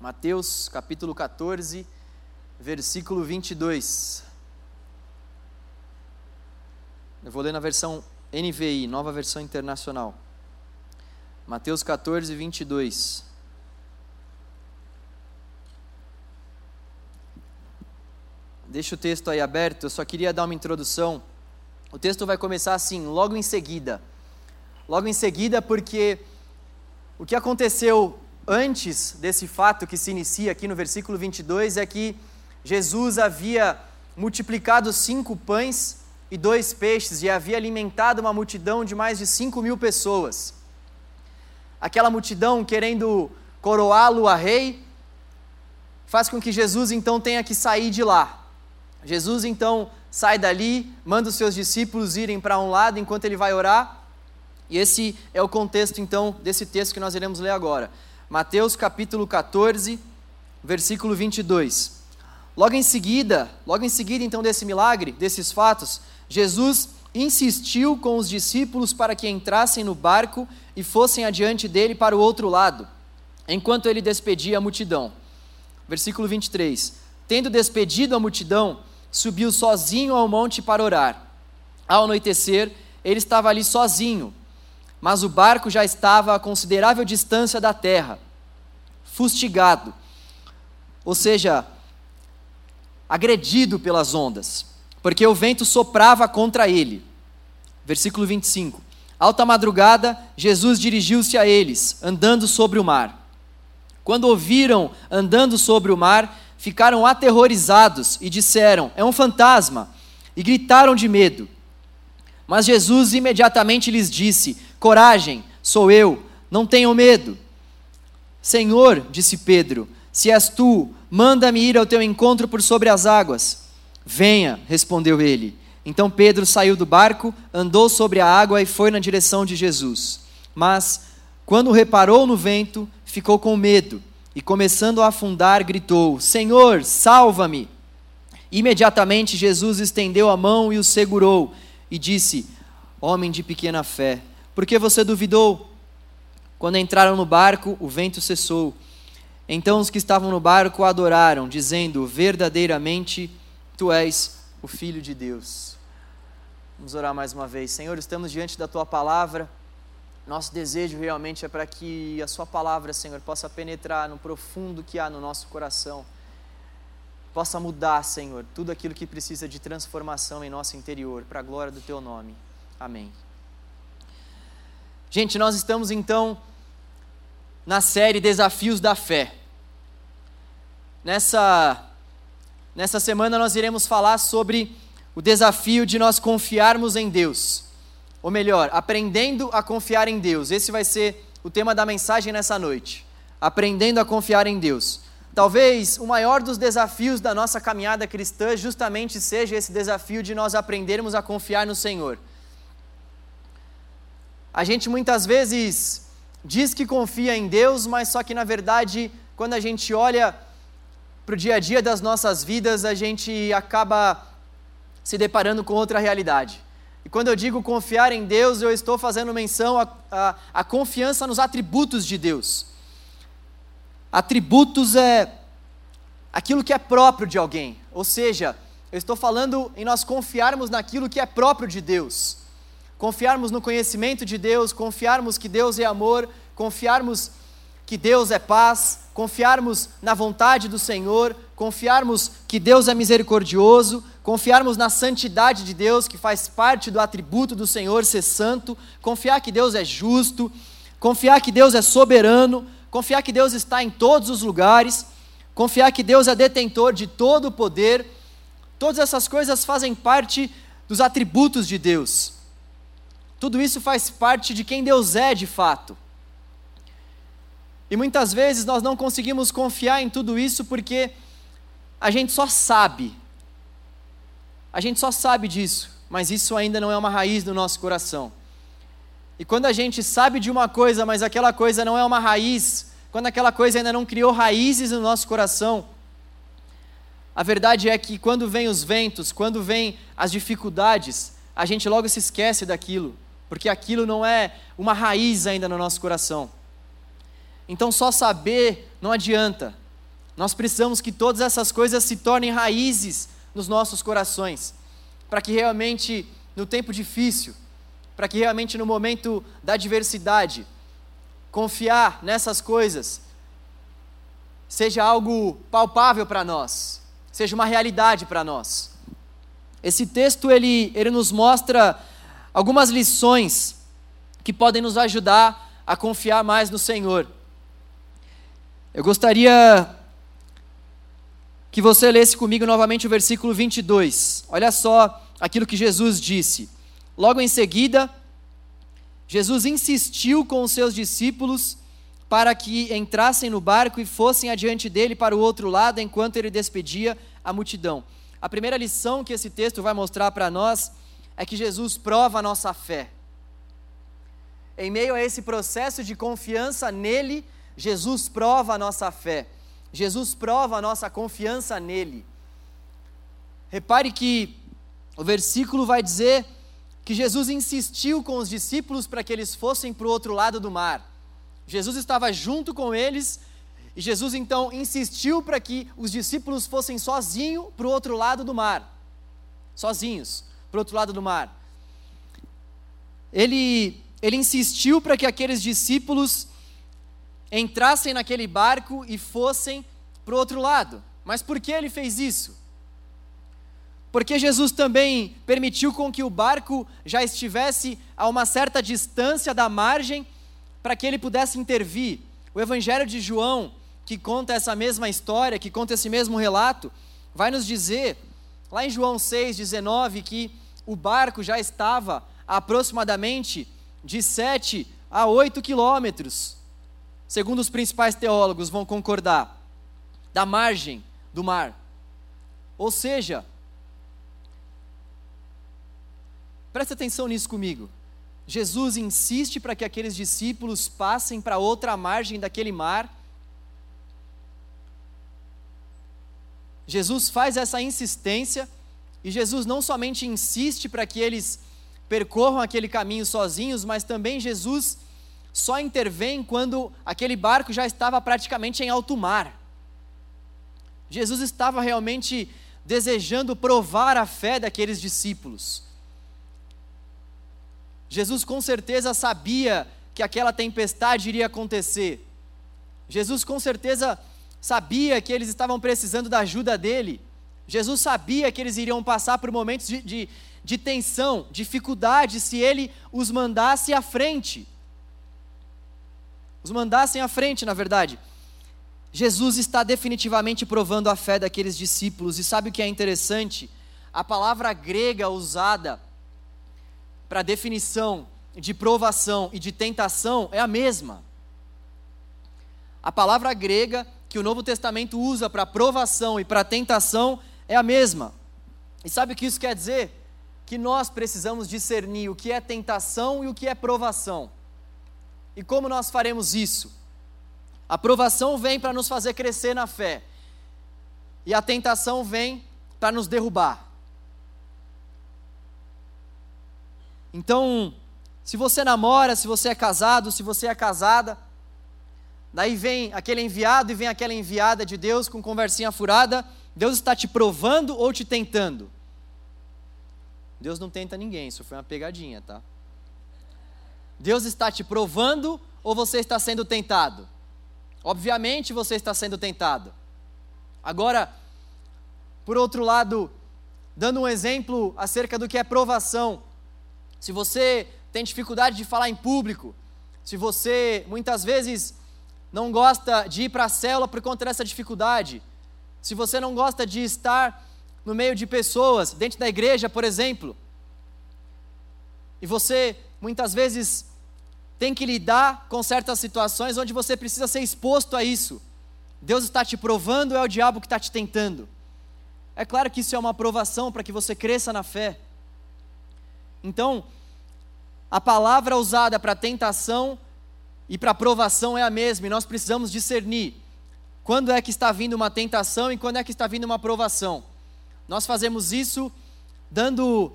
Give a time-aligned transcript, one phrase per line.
[0.00, 1.84] Mateus capítulo 14,
[2.60, 4.22] versículo 22.
[7.24, 10.14] Eu vou ler na versão NVI, nova versão internacional.
[11.48, 13.24] Mateus 14, 22.
[18.68, 21.20] Deixa o texto aí aberto, eu só queria dar uma introdução.
[21.90, 24.00] O texto vai começar assim, logo em seguida.
[24.88, 26.20] Logo em seguida, porque
[27.18, 28.16] o que aconteceu
[28.48, 32.16] antes desse fato que se inicia aqui no versículo 22 é que
[32.64, 33.78] Jesus havia
[34.16, 35.98] multiplicado cinco pães
[36.30, 40.54] e dois peixes e havia alimentado uma multidão de mais de cinco mil pessoas.
[41.78, 43.30] Aquela multidão querendo
[43.60, 44.82] coroá-lo a rei
[46.06, 48.46] faz com que Jesus então tenha que sair de lá.
[49.04, 53.52] Jesus então sai dali, manda os seus discípulos irem para um lado enquanto ele vai
[53.52, 54.04] orar.
[54.70, 57.90] E esse é o contexto então desse texto que nós iremos ler agora.
[58.30, 59.98] Mateus capítulo 14,
[60.62, 62.02] versículo 22.
[62.54, 68.28] Logo em seguida, logo em seguida então desse milagre, desses fatos, Jesus insistiu com os
[68.28, 72.86] discípulos para que entrassem no barco e fossem adiante dele para o outro lado,
[73.48, 75.10] enquanto ele despedia a multidão.
[75.88, 76.96] Versículo 23.
[77.26, 81.30] Tendo despedido a multidão, subiu sozinho ao monte para orar.
[81.88, 84.34] Ao anoitecer, ele estava ali sozinho
[85.00, 88.18] mas o barco já estava a considerável distância da terra,
[89.04, 89.94] fustigado,
[91.04, 91.66] ou seja,
[93.08, 94.66] agredido pelas ondas,
[95.02, 97.04] porque o vento soprava contra ele.
[97.84, 98.82] Versículo 25.
[99.18, 103.26] Alta madrugada, Jesus dirigiu-se a eles, andando sobre o mar.
[104.04, 109.90] Quando ouviram andando sobre o mar, ficaram aterrorizados e disseram: É um fantasma!
[110.36, 111.48] E gritaram de medo.
[112.48, 117.36] Mas Jesus imediatamente lhes disse: Coragem, sou eu, não tenham medo.
[118.40, 123.64] Senhor, disse Pedro, se és tu, manda-me ir ao teu encontro por sobre as águas.
[124.06, 125.54] Venha, respondeu ele.
[125.84, 130.20] Então Pedro saiu do barco, andou sobre a água e foi na direção de Jesus.
[130.54, 131.02] Mas,
[131.44, 134.02] quando reparou no vento, ficou com medo
[134.34, 137.68] e, começando a afundar, gritou: Senhor, salva-me!
[138.50, 141.52] Imediatamente Jesus estendeu a mão e o segurou
[141.90, 142.48] e disse:
[143.00, 144.20] Homem de pequena fé,
[144.54, 145.72] por que você duvidou?
[146.58, 148.74] Quando entraram no barco, o vento cessou.
[149.48, 153.30] Então os que estavam no barco adoraram, dizendo: Verdadeiramente
[153.76, 155.76] tu és o Filho de Deus.
[156.76, 157.70] Vamos orar mais uma vez.
[157.70, 159.48] Senhor, estamos diante da tua palavra.
[160.26, 164.98] Nosso desejo realmente é para que a Sua palavra, Senhor, possa penetrar no profundo que
[164.98, 166.04] há no nosso coração
[167.38, 171.70] possa mudar, Senhor, tudo aquilo que precisa de transformação em nosso interior, para a glória
[171.70, 172.34] do Teu nome.
[172.80, 173.12] Amém.
[175.08, 176.36] Gente, nós estamos então
[177.64, 179.36] na série Desafios da Fé.
[181.04, 181.80] Nessa,
[182.74, 184.76] nessa semana nós iremos falar sobre
[185.14, 187.66] o desafio de nós confiarmos em Deus.
[188.20, 190.50] Ou melhor, aprendendo a confiar em Deus.
[190.50, 193.06] Esse vai ser o tema da mensagem nessa noite.
[193.40, 195.06] Aprendendo a confiar em Deus.
[195.38, 200.52] Talvez o maior dos desafios da nossa caminhada cristã justamente seja esse desafio de nós
[200.52, 202.18] aprendermos a confiar no Senhor.
[204.52, 206.08] A gente muitas vezes
[206.44, 210.34] diz que confia em Deus, mas só que na verdade, quando a gente olha
[211.24, 214.26] para o dia a dia das nossas vidas, a gente acaba
[215.04, 216.60] se deparando com outra realidade.
[217.04, 219.78] E quando eu digo confiar em Deus, eu estou fazendo menção
[220.52, 222.76] à confiança nos atributos de Deus.
[224.10, 225.32] Atributos é
[226.32, 228.56] aquilo que é próprio de alguém, ou seja,
[228.90, 232.38] eu estou falando em nós confiarmos naquilo que é próprio de Deus.
[232.96, 237.30] Confiarmos no conhecimento de Deus, confiarmos que Deus é amor, confiarmos
[237.84, 244.76] que Deus é paz, confiarmos na vontade do Senhor, confiarmos que Deus é misericordioso, confiarmos
[244.76, 249.52] na santidade de Deus, que faz parte do atributo do Senhor ser santo, confiar que
[249.52, 250.50] Deus é justo,
[250.98, 255.06] confiar que Deus é soberano, confiar que Deus está em todos os lugares,
[255.54, 258.06] confiar que Deus é detentor de todo o poder,
[258.78, 260.50] todas essas coisas fazem parte
[260.86, 262.34] dos atributos de Deus.
[263.38, 265.96] Tudo isso faz parte de quem Deus é de fato.
[267.90, 271.10] E muitas vezes nós não conseguimos confiar em tudo isso porque
[272.00, 273.14] a gente só sabe.
[274.72, 278.32] A gente só sabe disso, mas isso ainda não é uma raiz no nosso coração.
[279.38, 282.92] E quando a gente sabe de uma coisa, mas aquela coisa não é uma raiz,
[283.12, 285.86] quando aquela coisa ainda não criou raízes no nosso coração,
[287.34, 292.08] a verdade é que quando vem os ventos, quando vem as dificuldades, a gente logo
[292.08, 293.16] se esquece daquilo,
[293.48, 296.50] porque aquilo não é uma raiz ainda no nosso coração.
[297.68, 299.74] Então só saber não adianta,
[300.36, 304.72] Nós precisamos que todas essas coisas se tornem raízes nos nossos corações,
[305.28, 306.24] para que realmente
[306.54, 307.54] no tempo difícil,
[308.18, 310.66] para que realmente no momento da adversidade,
[311.52, 313.20] confiar nessas coisas
[314.68, 317.00] seja algo palpável para nós,
[317.30, 318.90] seja uma realidade para nós.
[319.84, 321.96] Esse texto ele, ele nos mostra
[322.52, 323.76] algumas lições
[324.42, 327.24] que podem nos ajudar a confiar mais no Senhor.
[328.92, 329.94] Eu gostaria
[331.70, 334.44] que você lesse comigo novamente o versículo 22.
[334.48, 336.77] Olha só aquilo que Jesus disse.
[337.18, 338.08] Logo em seguida,
[339.26, 341.76] Jesus insistiu com os seus discípulos
[342.28, 346.48] para que entrassem no barco e fossem adiante dele para o outro lado enquanto ele
[346.48, 348.04] despedia a multidão.
[348.40, 350.92] A primeira lição que esse texto vai mostrar para nós
[351.36, 353.10] é que Jesus prova a nossa fé.
[354.76, 357.44] Em meio a esse processo de confiança nele,
[357.76, 359.48] Jesus prova a nossa fé.
[359.92, 362.24] Jesus prova a nossa confiança nele.
[363.70, 364.56] Repare que
[365.16, 366.46] o versículo vai dizer
[367.08, 370.70] que Jesus insistiu com os discípulos para que eles fossem para o outro lado do
[370.70, 371.10] mar.
[371.66, 373.40] Jesus estava junto com eles
[373.96, 378.52] e Jesus então insistiu para que os discípulos fossem sozinhos para o outro lado do
[378.52, 378.94] mar.
[379.74, 381.58] Sozinhos, para o outro lado do mar.
[383.32, 386.46] Ele, ele insistiu para que aqueles discípulos
[387.50, 389.82] entrassem naquele barco e fossem
[390.26, 391.02] para o outro lado.
[391.24, 392.57] Mas por que ele fez isso?
[394.10, 399.68] Porque Jesus também permitiu com que o barco já estivesse a uma certa distância da
[399.68, 400.26] margem
[400.82, 402.20] para que ele pudesse intervir.
[402.54, 403.72] O Evangelho de João,
[404.06, 406.90] que conta essa mesma história, que conta esse mesmo relato,
[407.34, 408.16] vai nos dizer,
[408.72, 410.50] lá em João 6,19, que
[410.86, 413.68] o barco já estava a aproximadamente
[414.02, 416.56] de 7 a 8 quilômetros,
[417.26, 419.60] segundo os principais teólogos vão concordar,
[420.32, 421.78] da margem do mar.
[422.78, 423.44] Ou seja,
[426.78, 427.90] preste atenção nisso comigo.
[428.46, 433.12] Jesus insiste para que aqueles discípulos passem para outra margem daquele mar.
[436.86, 438.68] Jesus faz essa insistência
[439.24, 441.58] e Jesus não somente insiste para que eles
[442.08, 444.98] percorram aquele caminho sozinhos, mas também Jesus
[445.52, 449.60] só intervém quando aquele barco já estava praticamente em alto mar.
[451.10, 452.48] Jesus estava realmente
[452.84, 455.87] desejando provar a fé daqueles discípulos.
[458.08, 462.26] Jesus com certeza sabia que aquela tempestade iria acontecer.
[463.08, 464.18] Jesus com certeza
[464.60, 467.20] sabia que eles estavam precisando da ajuda dele.
[467.66, 470.28] Jesus sabia que eles iriam passar por momentos de, de,
[470.64, 474.66] de tensão, dificuldade, se ele os mandasse à frente.
[476.62, 478.18] Os mandassem à frente, na verdade.
[479.12, 483.70] Jesus está definitivamente provando a fé daqueles discípulos, e sabe o que é interessante?
[484.12, 486.00] A palavra grega usada
[487.28, 488.26] para a definição
[488.56, 491.22] de provação e de tentação é a mesma.
[493.02, 497.82] A palavra grega que o Novo Testamento usa para provação e para tentação é a
[497.82, 498.34] mesma.
[499.04, 500.10] E sabe o que isso quer dizer?
[500.66, 504.50] Que nós precisamos discernir o que é tentação e o que é provação.
[505.56, 506.92] E como nós faremos isso?
[507.88, 510.22] A provação vem para nos fazer crescer na fé,
[511.46, 512.62] e a tentação vem
[513.00, 513.87] para nos derrubar.
[517.32, 517.94] Então,
[518.44, 521.36] se você namora, se você é casado, se você é casada,
[522.52, 526.44] daí vem aquele enviado e vem aquela enviada de Deus com conversinha furada,
[526.74, 528.90] Deus está te provando ou te tentando?
[530.60, 532.62] Deus não tenta ninguém, isso foi uma pegadinha, tá?
[534.18, 537.28] Deus está te provando ou você está sendo tentado?
[538.02, 539.92] Obviamente você está sendo tentado.
[540.82, 541.32] Agora,
[542.44, 543.30] por outro lado,
[543.96, 546.42] dando um exemplo acerca do que é provação,
[547.20, 549.74] se você tem dificuldade de falar em público,
[550.24, 551.94] se você muitas vezes
[552.52, 555.42] não gosta de ir para a célula por conta dessa dificuldade,
[556.00, 557.66] se você não gosta de estar
[558.04, 560.56] no meio de pessoas, dentro da igreja, por exemplo,
[562.40, 564.06] e você muitas vezes
[564.78, 568.62] tem que lidar com certas situações onde você precisa ser exposto a isso.
[569.20, 571.68] Deus está te provando, é o diabo que está te tentando.
[572.54, 575.18] É claro que isso é uma aprovação para que você cresça na fé.
[576.62, 577.04] Então,
[578.10, 580.18] a palavra usada para tentação
[580.88, 583.54] e para provação é a mesma, e nós precisamos discernir
[584.24, 587.44] quando é que está vindo uma tentação e quando é que está vindo uma provação.
[588.06, 589.12] Nós fazemos isso
[589.70, 590.32] dando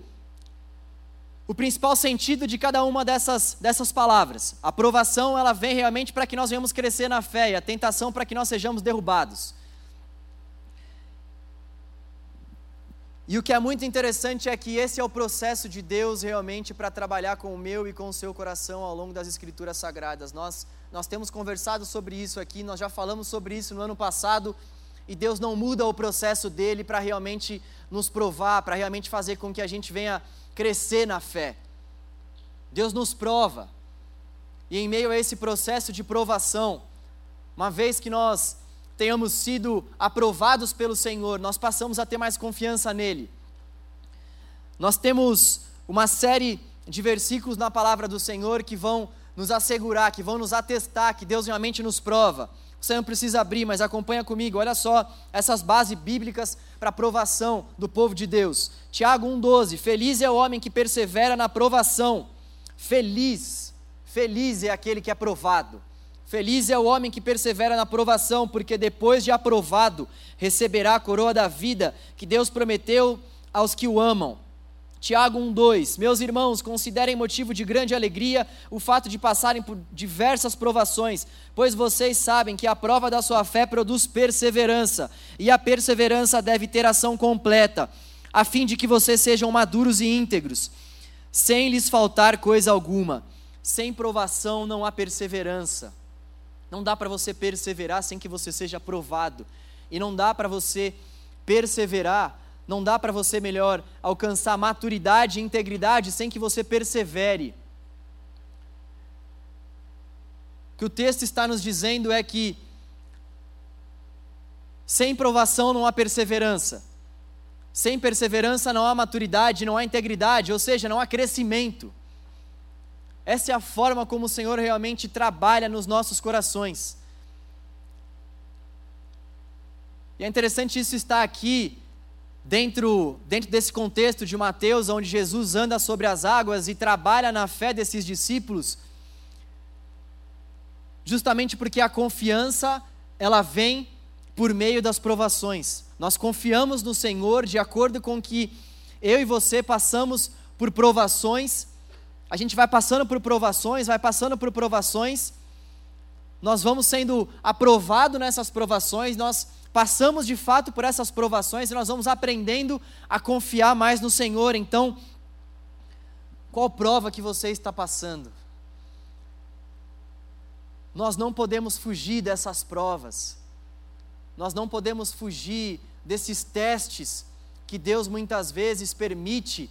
[1.47, 4.55] o principal sentido de cada uma dessas, dessas palavras.
[4.63, 8.11] A provação ela vem realmente para que nós venhamos crescer na fé, e a tentação
[8.11, 9.53] para que nós sejamos derrubados.
[13.25, 16.73] E o que é muito interessante é que esse é o processo de Deus realmente
[16.73, 20.33] para trabalhar com o meu e com o seu coração ao longo das Escrituras Sagradas.
[20.33, 24.53] Nós, nós temos conversado sobre isso aqui, nós já falamos sobre isso no ano passado,
[25.07, 29.53] e Deus não muda o processo dele para realmente nos provar, para realmente fazer com
[29.53, 30.21] que a gente venha
[30.53, 31.55] crescer na fé.
[32.73, 33.69] Deus nos prova,
[34.69, 36.81] e em meio a esse processo de provação,
[37.55, 38.57] uma vez que nós
[38.97, 43.29] tenhamos sido aprovados pelo Senhor, nós passamos a ter mais confiança nele.
[44.77, 50.23] Nós temos uma série de versículos na palavra do Senhor que vão nos assegurar, que
[50.23, 52.49] vão nos atestar que Deus realmente nos prova.
[52.79, 54.57] Você não precisa abrir, mas acompanha comigo.
[54.57, 58.71] Olha só essas bases bíblicas para a provação do povo de Deus.
[58.91, 62.27] Tiago 1,12: Feliz é o homem que persevera na provação.
[62.75, 63.73] Feliz,
[64.03, 65.81] feliz é aquele que é provado.
[66.33, 71.31] Feliz é o homem que persevera na provação, porque depois de aprovado, receberá a coroa
[71.31, 73.19] da vida que Deus prometeu
[73.53, 74.39] aos que o amam.
[74.99, 80.55] Tiago 1,2: Meus irmãos, considerem motivo de grande alegria o fato de passarem por diversas
[80.55, 86.41] provações, pois vocês sabem que a prova da sua fé produz perseverança, e a perseverança
[86.41, 87.87] deve ter ação completa,
[88.33, 90.71] a fim de que vocês sejam maduros e íntegros,
[91.31, 93.23] sem lhes faltar coisa alguma.
[93.61, 96.01] Sem provação não há perseverança.
[96.73, 99.45] Não dá para você perseverar sem que você seja aprovado.
[99.91, 100.91] E não dá para você
[101.45, 107.53] perseverar, não dá para você melhor alcançar maturidade e integridade sem que você persevere.
[110.73, 112.57] O que o texto está nos dizendo é que
[114.83, 116.83] sem provação não há perseverança.
[117.71, 121.93] Sem perseverança não há maturidade, não há integridade, ou seja, não há crescimento.
[123.25, 126.97] Essa é a forma como o Senhor realmente trabalha nos nossos corações.
[130.19, 131.77] E é interessante isso estar aqui,
[132.43, 137.47] dentro, dentro desse contexto de Mateus, onde Jesus anda sobre as águas e trabalha na
[137.47, 138.77] fé desses discípulos,
[141.05, 142.81] justamente porque a confiança,
[143.17, 143.87] ela vem
[144.35, 145.85] por meio das provações.
[145.97, 148.51] Nós confiamos no Senhor de acordo com que
[149.01, 151.67] eu e você passamos por provações
[152.33, 155.33] a gente vai passando por provações, vai passando por provações,
[156.41, 161.89] nós vamos sendo aprovados nessas provações, nós passamos de fato por essas provações e nós
[161.89, 164.55] vamos aprendendo a confiar mais no Senhor.
[164.55, 164.97] Então,
[166.51, 168.33] qual prova que você está passando?
[170.95, 173.37] Nós não podemos fugir dessas provas,
[174.35, 177.27] nós não podemos fugir desses testes
[177.67, 179.69] que Deus muitas vezes permite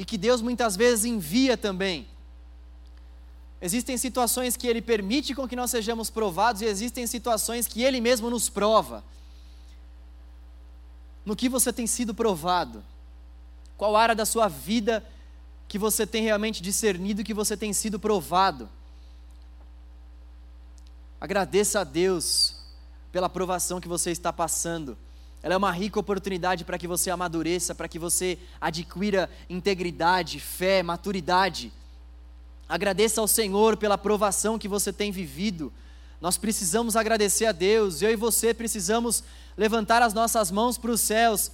[0.00, 2.08] e que Deus muitas vezes envia também.
[3.60, 8.00] Existem situações que Ele permite com que nós sejamos provados e existem situações que Ele
[8.00, 9.04] mesmo nos prova.
[11.22, 12.82] No que você tem sido provado?
[13.76, 15.04] Qual área da sua vida
[15.68, 18.70] que você tem realmente discernido que você tem sido provado?
[21.20, 22.56] Agradeça a Deus
[23.12, 24.96] pela provação que você está passando.
[25.42, 30.82] Ela é uma rica oportunidade para que você amadureça, para que você adquira integridade, fé,
[30.82, 31.72] maturidade.
[32.68, 35.72] Agradeça ao Senhor pela provação que você tem vivido.
[36.20, 39.24] Nós precisamos agradecer a Deus, eu e você precisamos
[39.56, 41.50] levantar as nossas mãos para os céus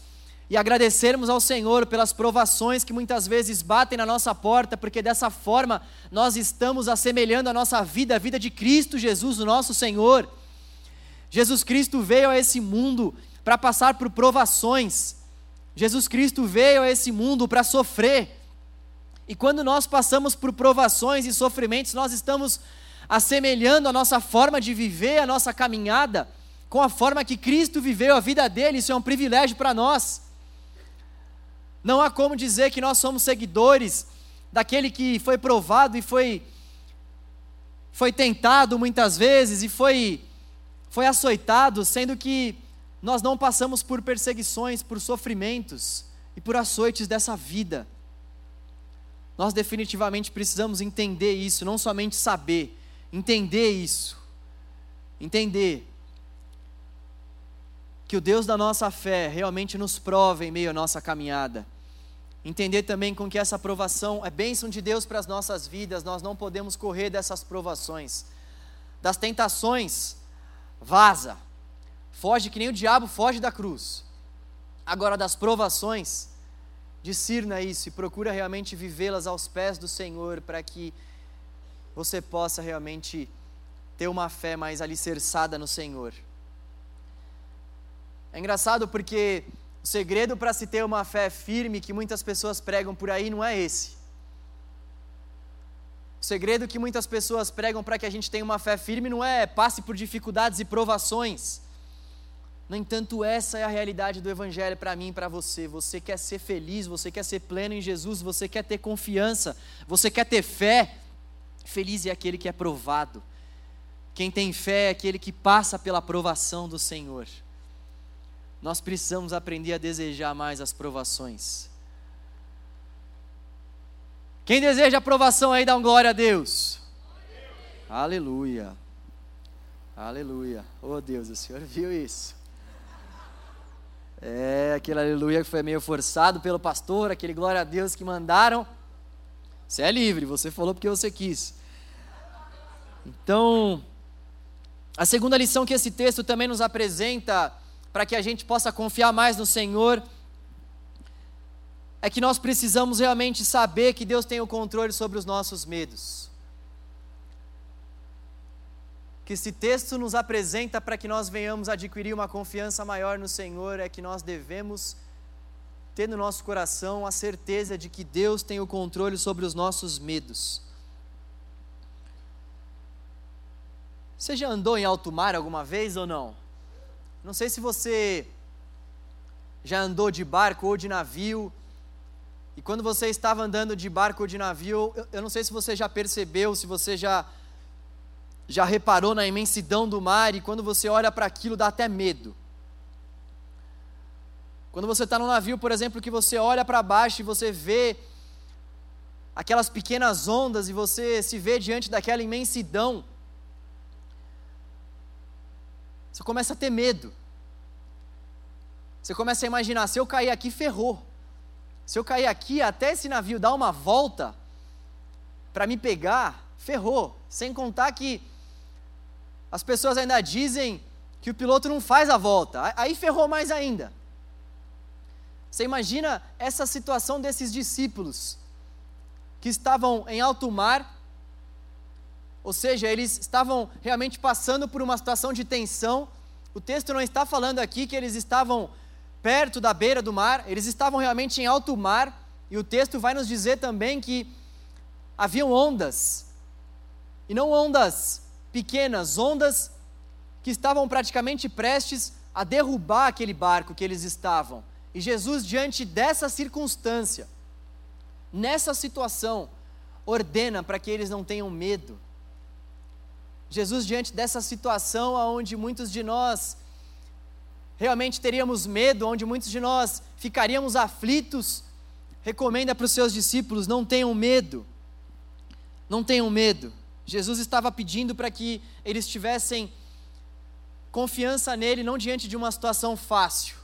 [0.50, 5.30] e agradecermos ao Senhor pelas provações que muitas vezes batem na nossa porta, porque dessa
[5.30, 10.28] forma nós estamos assemelhando a nossa vida, a vida de Cristo Jesus, o nosso Senhor.
[11.30, 13.14] Jesus Cristo veio a esse mundo
[13.46, 15.14] para passar por provações.
[15.76, 18.40] Jesus Cristo veio a esse mundo para sofrer.
[19.28, 22.58] E quando nós passamos por provações e sofrimentos, nós estamos
[23.08, 26.28] assemelhando a nossa forma de viver, a nossa caminhada,
[26.68, 28.78] com a forma que Cristo viveu a vida dele.
[28.78, 30.22] Isso é um privilégio para nós.
[31.84, 34.08] Não há como dizer que nós somos seguidores
[34.52, 36.42] daquele que foi provado e foi
[37.92, 40.20] foi tentado muitas vezes e foi
[40.90, 42.65] foi açoitado, sendo que
[43.02, 46.04] nós não passamos por perseguições, por sofrimentos
[46.36, 47.86] e por açoites dessa vida.
[49.36, 52.78] Nós definitivamente precisamos entender isso, não somente saber,
[53.12, 54.16] entender isso.
[55.20, 55.86] Entender
[58.08, 61.66] que o Deus da nossa fé realmente nos prova em meio à nossa caminhada.
[62.44, 66.22] Entender também com que essa provação é bênção de Deus para as nossas vidas, nós
[66.22, 68.24] não podemos correr dessas provações.
[69.02, 70.16] Das tentações,
[70.80, 71.36] vaza.
[72.26, 74.04] Foge que nem o diabo foge da cruz.
[74.84, 76.28] Agora, das provações,
[77.00, 80.92] discirna isso e procura realmente vivê-las aos pés do Senhor para que
[81.94, 83.30] você possa realmente
[83.96, 86.12] ter uma fé mais alicerçada no Senhor.
[88.32, 89.44] É engraçado porque
[89.84, 93.44] O segredo para se ter uma fé firme que muitas pessoas pregam por aí não
[93.44, 93.90] é esse.
[96.20, 99.22] O segredo que muitas pessoas pregam para que a gente tenha uma fé firme não
[99.22, 101.64] é passe por dificuldades e provações.
[102.68, 105.68] No entanto, essa é a realidade do Evangelho para mim e para você.
[105.68, 109.56] Você quer ser feliz, você quer ser pleno em Jesus, você quer ter confiança,
[109.86, 110.96] você quer ter fé.
[111.64, 113.22] Feliz é aquele que é provado.
[114.14, 117.28] Quem tem fé é aquele que passa pela provação do Senhor.
[118.60, 121.68] Nós precisamos aprender a desejar mais as provações.
[124.44, 126.80] Quem deseja aprovação aí, dá um glória a Deus.
[127.88, 128.76] Aleluia.
[129.96, 130.64] Aleluia.
[130.80, 132.35] Oh Deus, o Senhor viu isso.
[134.20, 138.66] É, aquele aleluia que foi meio forçado pelo pastor, aquele glória a Deus que mandaram.
[139.68, 141.54] Você é livre, você falou porque você quis.
[143.04, 143.84] Então,
[144.96, 147.52] a segunda lição que esse texto também nos apresenta,
[147.92, 150.02] para que a gente possa confiar mais no Senhor,
[152.00, 156.25] é que nós precisamos realmente saber que Deus tem o controle sobre os nossos medos.
[159.26, 163.80] Que esse texto nos apresenta para que nós venhamos adquirir uma confiança maior no Senhor,
[163.80, 164.96] é que nós devemos
[165.96, 169.98] ter no nosso coração a certeza de que Deus tem o controle sobre os nossos
[169.98, 170.62] medos.
[174.16, 176.36] Você já andou em alto mar alguma vez ou não?
[177.24, 178.28] Não sei se você
[179.64, 181.52] já andou de barco ou de navio.
[182.56, 185.52] E quando você estava andando de barco ou de navio, eu, eu não sei se
[185.52, 187.26] você já percebeu, se você já
[188.48, 192.34] já reparou na imensidão do mar e quando você olha para aquilo dá até medo.
[194.70, 197.96] Quando você está no navio, por exemplo, que você olha para baixo e você vê
[199.34, 203.04] aquelas pequenas ondas e você se vê diante daquela imensidão,
[206.12, 207.12] você começa a ter medo.
[209.02, 211.02] Você começa a imaginar: se eu cair aqui, ferrou.
[211.84, 214.34] Se eu cair aqui, até esse navio dar uma volta
[215.52, 217.16] para me pegar, ferrou.
[217.28, 218.20] Sem contar que
[219.56, 220.82] as pessoas ainda dizem
[221.18, 222.74] que o piloto não faz a volta.
[222.76, 223.90] Aí ferrou mais ainda.
[225.50, 228.36] Você imagina essa situação desses discípulos
[229.40, 231.00] que estavam em alto mar,
[232.44, 236.06] ou seja, eles estavam realmente passando por uma situação de tensão.
[236.52, 238.68] O texto não está falando aqui que eles estavam
[239.22, 243.14] perto da beira do mar, eles estavam realmente em alto mar, e o texto vai
[243.14, 244.30] nos dizer também que
[245.16, 246.26] haviam ondas,
[247.26, 248.25] e não ondas
[248.56, 249.70] pequenas, ondas
[250.42, 254.64] que estavam praticamente prestes a derrubar aquele barco que eles estavam.
[254.94, 257.28] E Jesus, diante dessa circunstância,
[258.32, 259.50] nessa situação,
[260.06, 261.98] ordena para que eles não tenham medo.
[263.50, 266.56] Jesus, diante dessa situação onde muitos de nós
[267.76, 271.62] realmente teríamos medo, onde muitos de nós ficaríamos aflitos,
[272.22, 274.64] recomenda para os seus discípulos: não tenham medo,
[275.90, 276.72] não tenham medo.
[277.06, 279.72] Jesus estava pedindo para que eles tivessem
[280.90, 283.56] confiança nele, não diante de uma situação fácil.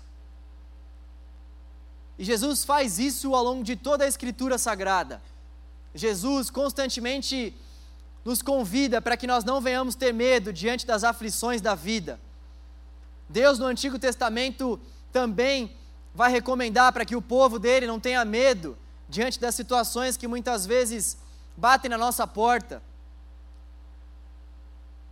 [2.18, 5.20] E Jesus faz isso ao longo de toda a Escritura Sagrada.
[5.92, 7.54] Jesus constantemente
[8.24, 12.20] nos convida para que nós não venhamos ter medo diante das aflições da vida.
[13.28, 14.78] Deus no Antigo Testamento
[15.12, 15.74] também
[16.14, 18.76] vai recomendar para que o povo dele não tenha medo
[19.08, 21.16] diante das situações que muitas vezes
[21.56, 22.82] batem na nossa porta.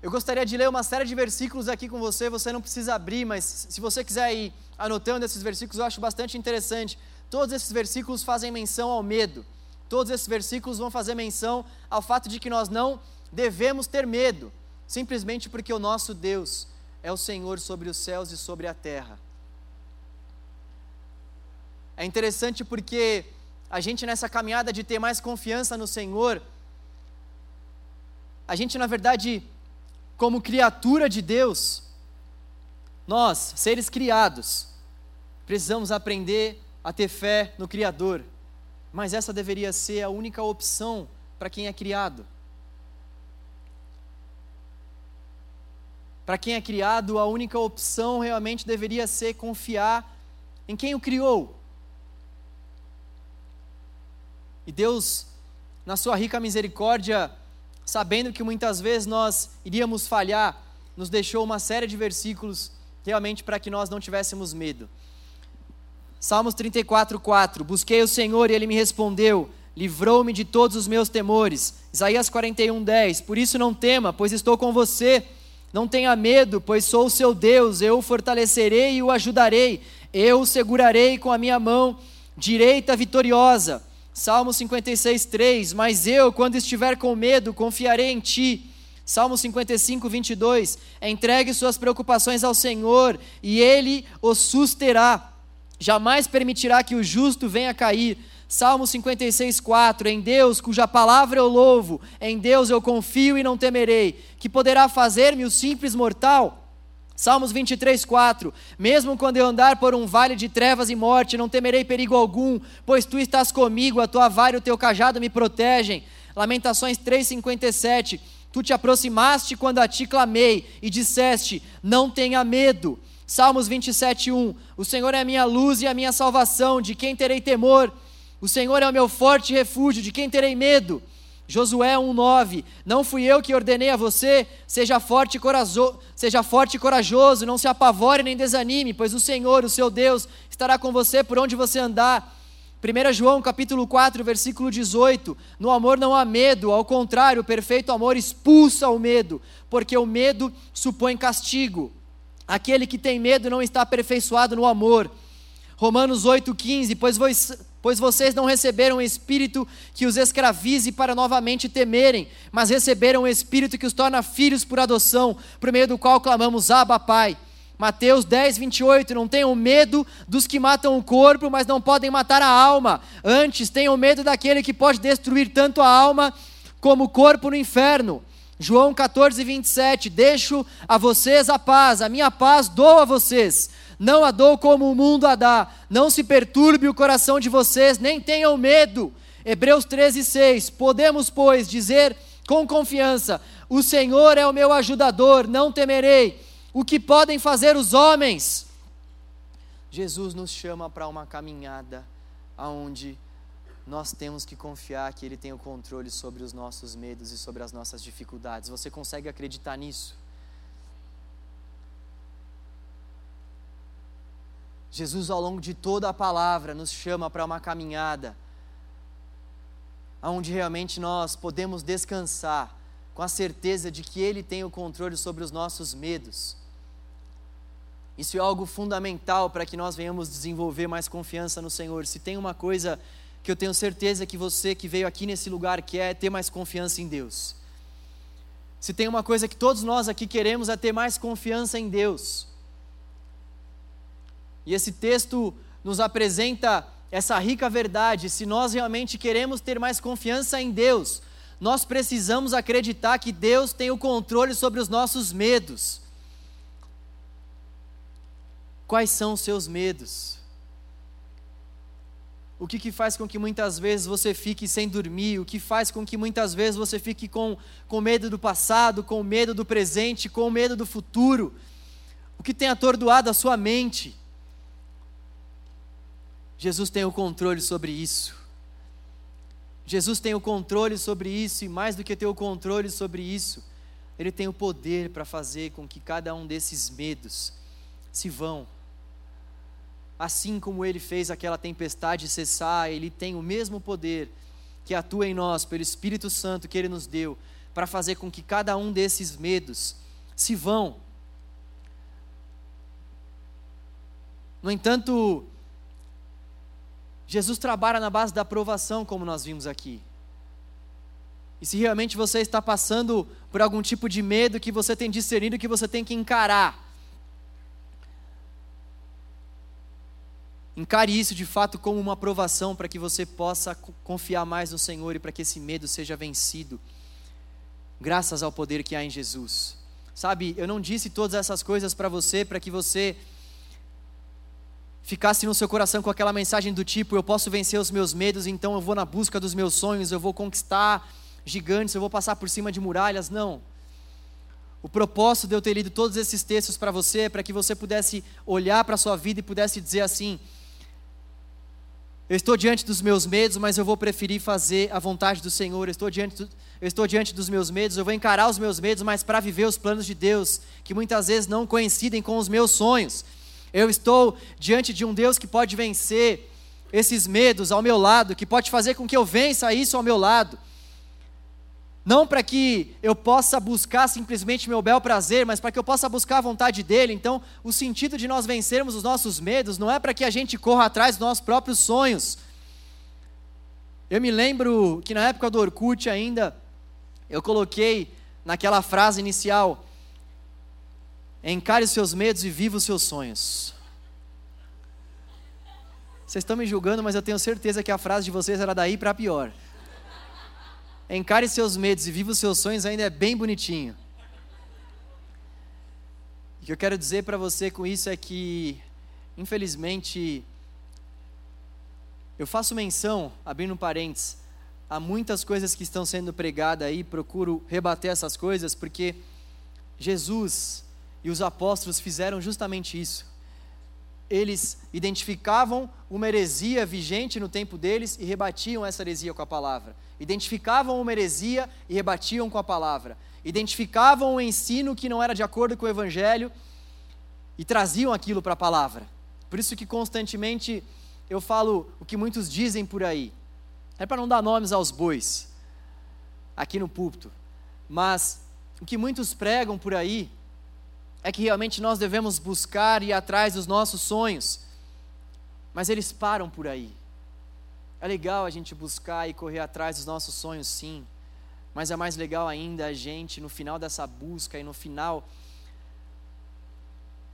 [0.02, 3.26] Eu gostaria de ler uma série de versículos aqui com você, você não precisa abrir,
[3.26, 6.98] mas se você quiser ir anotando esses versículos, eu acho bastante interessante.
[7.28, 9.44] Todos esses versículos fazem menção ao medo.
[9.90, 12.98] Todos esses versículos vão fazer menção ao fato de que nós não
[13.30, 14.50] devemos ter medo,
[14.86, 16.66] simplesmente porque o nosso Deus
[17.02, 19.18] é o Senhor sobre os céus e sobre a terra.
[21.94, 23.26] É interessante porque
[23.68, 26.40] a gente nessa caminhada de ter mais confiança no Senhor,
[28.48, 29.42] a gente na verdade
[30.20, 31.82] como criatura de Deus,
[33.06, 34.68] nós, seres criados,
[35.46, 38.22] precisamos aprender a ter fé no Criador,
[38.92, 42.26] mas essa deveria ser a única opção para quem é criado.
[46.26, 50.14] Para quem é criado, a única opção realmente deveria ser confiar
[50.68, 51.56] em quem o criou.
[54.66, 55.28] E Deus,
[55.86, 57.34] na sua rica misericórdia,
[57.90, 60.56] sabendo que muitas vezes nós iríamos falhar,
[60.96, 62.70] nos deixou uma série de versículos
[63.04, 64.88] realmente para que nós não tivéssemos medo.
[66.20, 71.08] Salmos 34, 4: Busquei o Senhor e ele me respondeu, livrou-me de todos os meus
[71.08, 71.74] temores.
[71.92, 75.24] Isaías 41, 10: Por isso não tema, pois estou com você.
[75.72, 79.82] Não tenha medo, pois sou o seu Deus, eu o fortalecerei e o ajudarei.
[80.12, 81.98] Eu o segurarei com a minha mão
[82.36, 83.82] direita vitoriosa.
[84.20, 85.72] Salmo 56, 3.
[85.72, 88.70] Mas eu, quando estiver com medo, confiarei em ti.
[89.02, 90.76] Salmo 55, 22.
[91.00, 95.32] Entregue suas preocupações ao Senhor e ele o susterá.
[95.78, 98.18] Jamais permitirá que o justo venha cair.
[98.46, 103.56] Salmo 56, 4: Em Deus, cuja palavra eu louvo, em Deus eu confio e não
[103.56, 106.59] temerei, que poderá fazer-me o simples mortal.
[107.20, 111.50] Salmos 23, 4: Mesmo quando eu andar por um vale de trevas e morte, não
[111.50, 115.28] temerei perigo algum, pois tu estás comigo, a tua vara e o teu cajado me
[115.28, 116.02] protegem.
[116.34, 118.18] Lamentações 3, 57:
[118.50, 122.98] Tu te aproximaste quando a ti clamei e disseste: Não tenha medo.
[123.26, 127.14] Salmos 27, 1: O Senhor é a minha luz e a minha salvação, de quem
[127.14, 127.92] terei temor?
[128.40, 131.02] O Senhor é o meu forte refúgio, de quem terei medo?
[131.50, 136.76] Josué 1:9 Não fui eu que ordenei a você, seja forte, e corajoso, seja forte
[136.76, 140.92] e corajoso, não se apavore nem desanime, pois o Senhor, o seu Deus, estará com
[140.92, 142.38] você por onde você andar.
[142.80, 147.90] 1 João capítulo 4, versículo 18: No amor não há medo, ao contrário, o perfeito
[147.90, 151.90] amor expulsa o medo, porque o medo supõe castigo.
[152.46, 155.10] Aquele que tem medo não está aperfeiçoado no amor.
[155.76, 157.18] Romanos 8,15: pois,
[157.82, 163.26] pois vocês não receberam um espírito que os escravize para novamente temerem, mas receberam um
[163.26, 167.36] espírito que os torna filhos por adoção, por meio do qual clamamos, Abba, Pai.
[167.78, 172.42] Mateus 10, 28, não tenham medo dos que matam o corpo, mas não podem matar
[172.42, 173.00] a alma.
[173.24, 176.34] Antes, tenham medo daquele que pode destruir tanto a alma
[176.78, 178.22] como o corpo no inferno.
[178.58, 184.24] João 14, 27, deixo a vocês a paz, a minha paz dou a vocês não
[184.24, 185.70] a dou como o mundo a dá.
[185.90, 189.12] Não se perturbe o coração de vocês, nem tenham medo.
[189.44, 190.70] Hebreus 13, 6.
[190.70, 192.16] Podemos, pois, dizer
[192.48, 196.40] com confiança: O Senhor é o meu ajudador, não temerei.
[196.72, 198.66] O que podem fazer os homens?
[199.90, 202.02] Jesus nos chama para uma caminhada
[202.56, 203.18] aonde
[203.86, 207.62] nós temos que confiar que Ele tem o controle sobre os nossos medos e sobre
[207.62, 208.70] as nossas dificuldades.
[208.70, 210.16] Você consegue acreditar nisso?
[214.90, 218.36] Jesus, ao longo de toda a palavra, nos chama para uma caminhada,
[220.22, 222.76] onde realmente nós podemos descansar
[223.14, 226.56] com a certeza de que Ele tem o controle sobre os nossos medos.
[228.18, 232.06] Isso é algo fundamental para que nós venhamos desenvolver mais confiança no Senhor.
[232.06, 232.98] Se tem uma coisa
[233.42, 236.50] que eu tenho certeza que você que veio aqui nesse lugar quer é ter mais
[236.50, 237.54] confiança em Deus.
[238.78, 242.49] Se tem uma coisa que todos nós aqui queremos é ter mais confiança em Deus.
[244.64, 248.30] E esse texto nos apresenta essa rica verdade.
[248.30, 251.22] Se nós realmente queremos ter mais confiança em Deus,
[251.60, 256.00] nós precisamos acreditar que Deus tem o controle sobre os nossos medos.
[258.86, 260.38] Quais são os seus medos?
[262.58, 265.38] O que, que faz com que muitas vezes você fique sem dormir?
[265.38, 267.56] O que faz com que muitas vezes você fique com,
[267.88, 271.54] com medo do passado, com medo do presente, com medo do futuro?
[272.38, 274.19] O que tem atordoado a sua mente?
[276.60, 278.36] Jesus tem o controle sobre isso.
[279.86, 283.64] Jesus tem o controle sobre isso, e mais do que ter o controle sobre isso,
[284.18, 287.54] Ele tem o poder para fazer com que cada um desses medos
[288.12, 288.68] se vão.
[290.18, 294.30] Assim como Ele fez aquela tempestade cessar, Ele tem o mesmo poder
[294.84, 297.38] que atua em nós, pelo Espírito Santo que Ele nos deu,
[297.72, 299.96] para fazer com que cada um desses medos
[300.36, 300.96] se vão.
[304.62, 305.46] No entanto,
[307.30, 310.02] Jesus trabalha na base da aprovação, como nós vimos aqui.
[311.60, 315.56] E se realmente você está passando por algum tipo de medo que você tem discernido
[315.56, 316.92] que você tem que encarar,
[320.76, 325.14] encare isso de fato como uma aprovação para que você possa confiar mais no Senhor
[325.14, 326.80] e para que esse medo seja vencido,
[328.00, 329.76] graças ao poder que há em Jesus.
[330.16, 333.16] Sabe, eu não disse todas essas coisas para você para que você
[335.02, 338.46] ficasse no seu coração com aquela mensagem do tipo: eu posso vencer os meus medos,
[338.46, 341.08] então eu vou na busca dos meus sonhos, eu vou conquistar
[341.44, 343.30] gigantes, eu vou passar por cima de muralhas.
[343.30, 343.60] Não.
[344.82, 347.74] O propósito de eu ter lido todos esses textos para você é para que você
[347.74, 350.38] pudesse olhar para a sua vida e pudesse dizer assim:
[352.30, 355.88] eu estou diante dos meus medos, mas eu vou preferir fazer a vontade do Senhor.
[355.88, 356.48] Eu estou diante, do,
[356.80, 359.64] eu estou diante dos meus medos, eu vou encarar os meus medos, mas para viver
[359.64, 363.24] os planos de Deus, que muitas vezes não coincidem com os meus sonhos.
[363.72, 366.50] Eu estou diante de um Deus que pode vencer
[366.92, 370.16] esses medos ao meu lado, que pode fazer com que eu vença isso ao meu
[370.16, 370.58] lado.
[372.04, 376.08] não para que eu possa buscar simplesmente meu bel prazer, mas para que eu possa
[376.08, 377.12] buscar a vontade dele.
[377.12, 380.58] Então, o sentido de nós vencermos os nossos medos não é para que a gente
[380.58, 382.38] corra atrás dos nossos próprios sonhos.
[384.08, 386.56] Eu me lembro que na época do Orkut ainda,
[387.28, 388.12] eu coloquei
[388.44, 389.84] naquela frase inicial:
[391.42, 393.74] encare os seus medos e viva os seus sonhos.
[396.26, 398.96] Vocês estão me julgando, mas eu tenho certeza que a frase de vocês era daí
[398.96, 399.52] para pior.
[401.08, 403.96] Encare seus medos e viva os seus sonhos ainda é bem bonitinho.
[406.62, 408.80] O que eu quero dizer para você com isso é que,
[409.36, 410.44] infelizmente,
[412.38, 414.38] eu faço menção, abrindo parênteses,
[414.88, 419.16] a muitas coisas que estão sendo pregadas aí, procuro rebater essas coisas, porque
[419.98, 420.84] Jesus
[421.22, 423.30] e os apóstolos fizeram justamente isso
[424.30, 429.96] eles identificavam uma heresia vigente no tempo deles e rebatiam essa heresia com a palavra.
[430.20, 433.18] Identificavam uma heresia e rebatiam com a palavra.
[433.44, 436.52] Identificavam um ensino que não era de acordo com o evangelho
[437.58, 439.04] e traziam aquilo para a palavra.
[439.50, 440.84] Por isso que constantemente
[441.28, 443.32] eu falo o que muitos dizem por aí.
[443.98, 445.48] É para não dar nomes aos bois
[446.56, 447.32] aqui no púlpito,
[447.88, 448.42] mas
[448.80, 450.30] o que muitos pregam por aí
[451.22, 454.60] é que realmente nós devemos buscar e ir atrás dos nossos sonhos,
[455.74, 456.94] mas eles param por aí.
[458.00, 461.06] É legal a gente buscar e correr atrás dos nossos sonhos, sim,
[461.74, 465.28] mas é mais legal ainda a gente, no final dessa busca e no final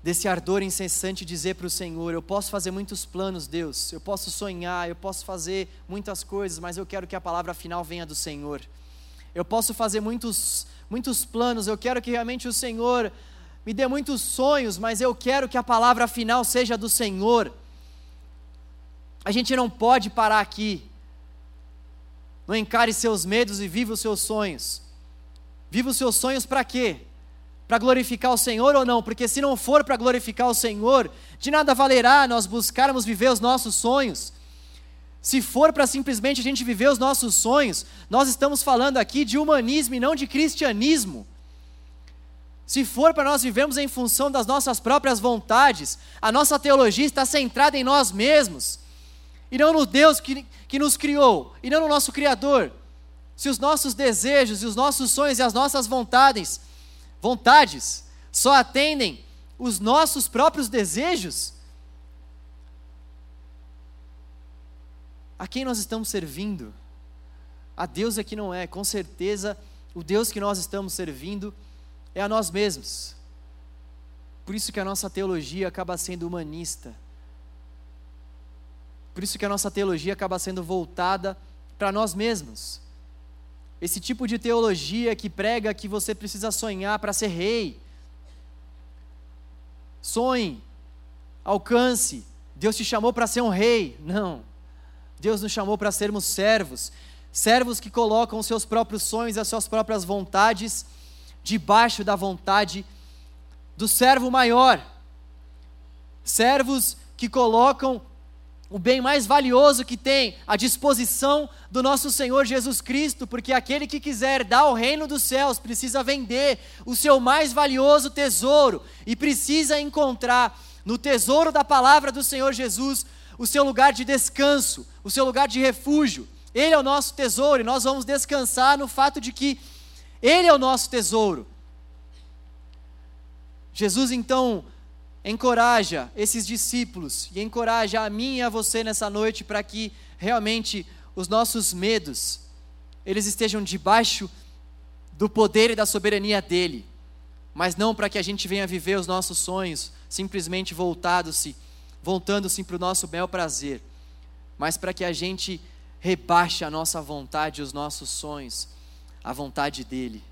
[0.03, 4.31] desse ardor incessante, dizer para o Senhor: Eu posso fazer muitos planos, Deus, eu posso
[4.31, 8.15] sonhar, eu posso fazer muitas coisas, mas eu quero que a palavra final venha do
[8.15, 8.61] Senhor.
[9.35, 13.13] Eu posso fazer muitos, muitos planos, eu quero que realmente o Senhor
[13.67, 17.53] me dê muitos sonhos, mas eu quero que a palavra final seja do Senhor.
[19.25, 20.89] A gente não pode parar aqui.
[22.47, 24.81] Não encare seus medos e viva os seus sonhos.
[25.69, 27.01] Viva os seus sonhos para quê?
[27.67, 29.03] Para glorificar o Senhor ou não?
[29.03, 33.41] Porque se não for para glorificar o Senhor, de nada valerá nós buscarmos viver os
[33.41, 34.33] nossos sonhos.
[35.21, 39.37] Se for para simplesmente a gente viver os nossos sonhos, nós estamos falando aqui de
[39.37, 41.27] humanismo e não de cristianismo.
[42.67, 47.25] Se for para nós vivermos em função das nossas próprias vontades, a nossa teologia está
[47.25, 48.81] centrada em nós mesmos,
[49.53, 52.73] e não no Deus que, que nos criou, e não no nosso Criador.
[53.37, 56.61] Se os nossos desejos e os nossos sonhos e as nossas vontades,
[57.23, 59.25] vontades só atendem
[59.57, 61.53] os nossos próprios desejos,
[65.39, 66.75] a quem nós estamos servindo?
[67.77, 69.57] A Deus é que não é, com certeza,
[69.95, 71.66] o Deus que nós estamos servindo é
[72.21, 73.15] a nós mesmos.
[74.45, 76.95] Por isso que a nossa teologia acaba sendo humanista.
[79.13, 81.37] Por isso que a nossa teologia acaba sendo voltada
[81.79, 82.81] para nós mesmos.
[83.81, 87.81] Esse tipo de teologia que prega que você precisa sonhar para ser rei.
[90.01, 90.63] Sonhe,
[91.45, 92.25] alcance.
[92.55, 93.99] Deus te chamou para ser um rei.
[94.01, 94.43] Não.
[95.19, 96.93] Deus nos chamou para sermos servos.
[97.33, 100.87] Servos que colocam os seus próprios sonhos e as suas próprias vontades
[101.47, 102.85] debaixo da vontade
[103.77, 104.85] do servo maior.
[106.25, 108.03] Servos que colocam
[108.69, 113.87] o bem mais valioso que tem à disposição do nosso Senhor Jesus Cristo, porque aquele
[113.87, 119.15] que quiser dar o reino dos céus precisa vender o seu mais valioso tesouro e
[119.15, 123.07] precisa encontrar no tesouro da palavra do Senhor Jesus
[123.39, 126.27] o seu lugar de descanso, o seu lugar de refúgio.
[126.53, 129.61] Ele é o nosso tesouro e nós vamos descansar no fato de que
[130.23, 131.47] ele é o nosso tesouro.
[133.73, 134.65] Jesus então
[135.25, 140.87] encoraja esses discípulos e encoraja a mim e a você nessa noite para que realmente
[141.15, 142.41] os nossos medos
[143.05, 144.31] eles estejam debaixo
[145.13, 146.85] do poder e da soberania dele,
[147.55, 151.57] mas não para que a gente venha viver os nossos sonhos simplesmente voltados-se,
[152.03, 153.83] voltando-se para o nosso bel prazer,
[154.59, 155.61] mas para que a gente
[156.01, 158.69] rebaixe a nossa vontade e os nossos sonhos
[159.27, 160.23] a vontade dele.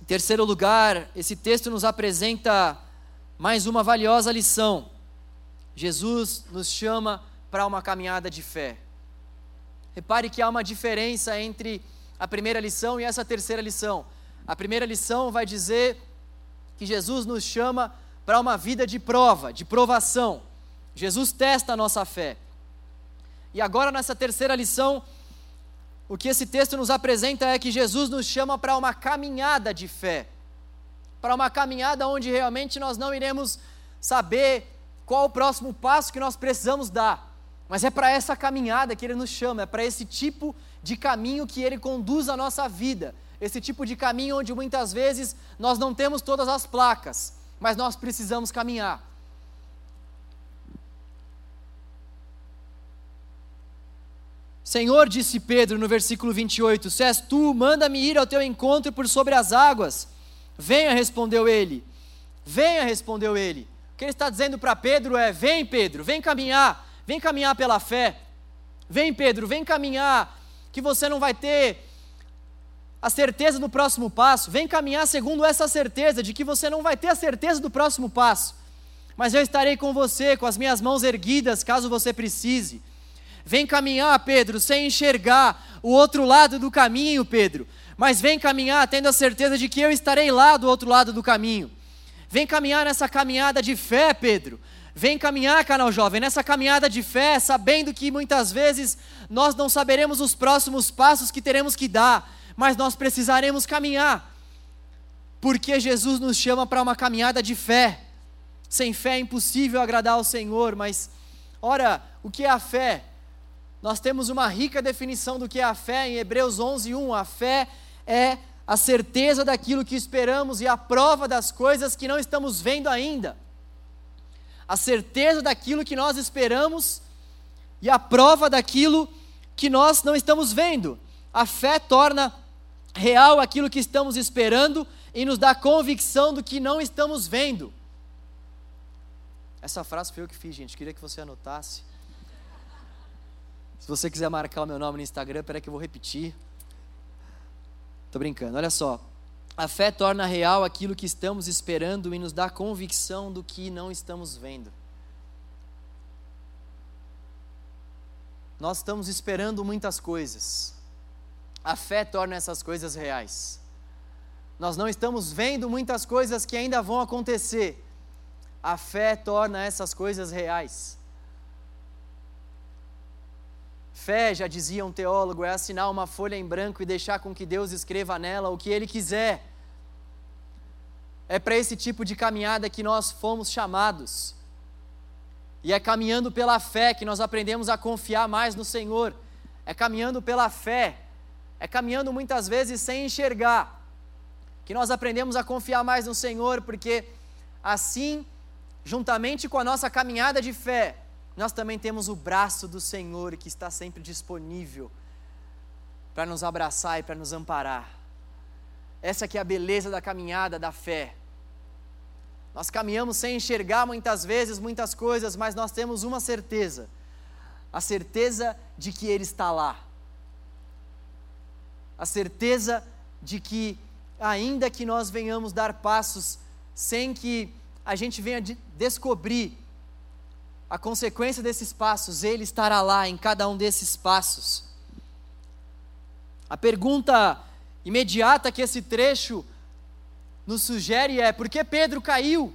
[0.00, 2.78] Em terceiro lugar, esse texto nos apresenta
[3.36, 4.88] mais uma valiosa lição.
[5.74, 8.76] Jesus nos chama para uma caminhada de fé.
[9.96, 11.82] Repare que há uma diferença entre
[12.20, 14.06] a primeira lição e essa terceira lição.
[14.46, 16.00] A primeira lição vai dizer
[16.78, 17.92] que Jesus nos chama
[18.24, 20.40] para uma vida de prova, de provação.
[20.94, 22.36] Jesus testa a nossa fé.
[23.52, 25.02] E agora, nessa terceira lição,
[26.08, 29.88] o que esse texto nos apresenta é que Jesus nos chama para uma caminhada de
[29.88, 30.28] fé,
[31.20, 33.58] para uma caminhada onde realmente nós não iremos
[34.00, 34.72] saber
[35.04, 37.34] qual o próximo passo que nós precisamos dar,
[37.68, 41.46] mas é para essa caminhada que Ele nos chama, é para esse tipo de caminho
[41.46, 43.14] que Ele conduz a nossa vida.
[43.40, 47.94] Esse tipo de caminho onde muitas vezes nós não temos todas as placas, mas nós
[47.96, 49.02] precisamos caminhar.
[54.66, 59.08] Senhor, disse Pedro no versículo 28, se és tu, manda-me ir ao teu encontro por
[59.08, 60.08] sobre as águas.
[60.58, 61.84] Venha, respondeu ele.
[62.44, 63.68] Venha, respondeu ele.
[63.92, 67.78] O que ele está dizendo para Pedro é: vem, Pedro, vem caminhar, vem caminhar pela
[67.78, 68.18] fé.
[68.90, 70.36] Vem, Pedro, vem caminhar,
[70.72, 71.88] que você não vai ter
[73.00, 74.50] a certeza do próximo passo.
[74.50, 78.10] Vem caminhar segundo essa certeza de que você não vai ter a certeza do próximo
[78.10, 78.56] passo.
[79.16, 82.82] Mas eu estarei com você, com as minhas mãos erguidas, caso você precise.
[83.48, 87.64] Vem caminhar, Pedro, sem enxergar o outro lado do caminho, Pedro.
[87.96, 91.22] Mas vem caminhar tendo a certeza de que eu estarei lá do outro lado do
[91.22, 91.70] caminho.
[92.28, 94.58] Vem caminhar nessa caminhada de fé, Pedro.
[94.92, 98.98] Vem caminhar, canal jovem, nessa caminhada de fé, sabendo que muitas vezes
[99.30, 104.34] nós não saberemos os próximos passos que teremos que dar, mas nós precisaremos caminhar.
[105.40, 108.00] Porque Jesus nos chama para uma caminhada de fé.
[108.68, 111.10] Sem fé é impossível agradar ao Senhor, mas
[111.62, 113.04] ora, o que é a fé?
[113.82, 117.14] Nós temos uma rica definição do que é a fé em Hebreus 11:1.
[117.14, 117.68] A fé
[118.06, 122.88] é a certeza daquilo que esperamos e a prova das coisas que não estamos vendo
[122.88, 123.36] ainda.
[124.66, 127.00] A certeza daquilo que nós esperamos
[127.80, 129.08] e a prova daquilo
[129.54, 130.98] que nós não estamos vendo.
[131.32, 132.34] A fé torna
[132.94, 137.72] real aquilo que estamos esperando e nos dá convicção do que não estamos vendo.
[139.62, 140.76] Essa frase foi eu que fiz, gente.
[140.76, 141.82] Queria que você anotasse.
[143.78, 146.34] Se você quiser marcar o meu nome no Instagram, peraí que eu vou repetir.
[148.10, 149.00] Tô brincando, olha só.
[149.56, 153.90] A fé torna real aquilo que estamos esperando e nos dá convicção do que não
[153.90, 154.70] estamos vendo.
[158.58, 160.74] Nós estamos esperando muitas coisas.
[161.62, 163.60] A fé torna essas coisas reais.
[164.58, 167.84] Nós não estamos vendo muitas coisas que ainda vão acontecer.
[168.62, 170.98] A fé torna essas coisas reais.
[174.06, 177.44] Fé, já dizia um teólogo, é assinar uma folha em branco e deixar com que
[177.44, 179.44] Deus escreva nela o que Ele quiser.
[181.28, 184.36] É para esse tipo de caminhada que nós fomos chamados.
[185.60, 189.12] E é caminhando pela fé que nós aprendemos a confiar mais no Senhor.
[189.64, 190.98] É caminhando pela fé.
[191.58, 193.84] É caminhando muitas vezes sem enxergar.
[194.64, 197.04] Que nós aprendemos a confiar mais no Senhor, porque
[197.60, 198.24] assim,
[198.84, 200.94] juntamente com a nossa caminhada de fé,
[201.36, 204.90] nós também temos o braço do Senhor que está sempre disponível
[206.14, 207.90] para nos abraçar e para nos amparar.
[209.02, 211.14] Essa que é a beleza da caminhada da fé.
[212.54, 216.88] Nós caminhamos sem enxergar muitas vezes muitas coisas, mas nós temos uma certeza:
[217.70, 219.78] a certeza de que Ele está lá.
[221.98, 222.82] A certeza
[223.20, 223.78] de que,
[224.18, 226.38] ainda que nós venhamos dar passos
[226.74, 229.65] sem que a gente venha de descobrir
[230.68, 234.64] a consequência desses passos, Ele estará lá em cada um desses passos.
[236.48, 237.40] A pergunta
[237.84, 239.44] imediata que esse trecho
[240.46, 242.52] nos sugere é: por que Pedro caiu?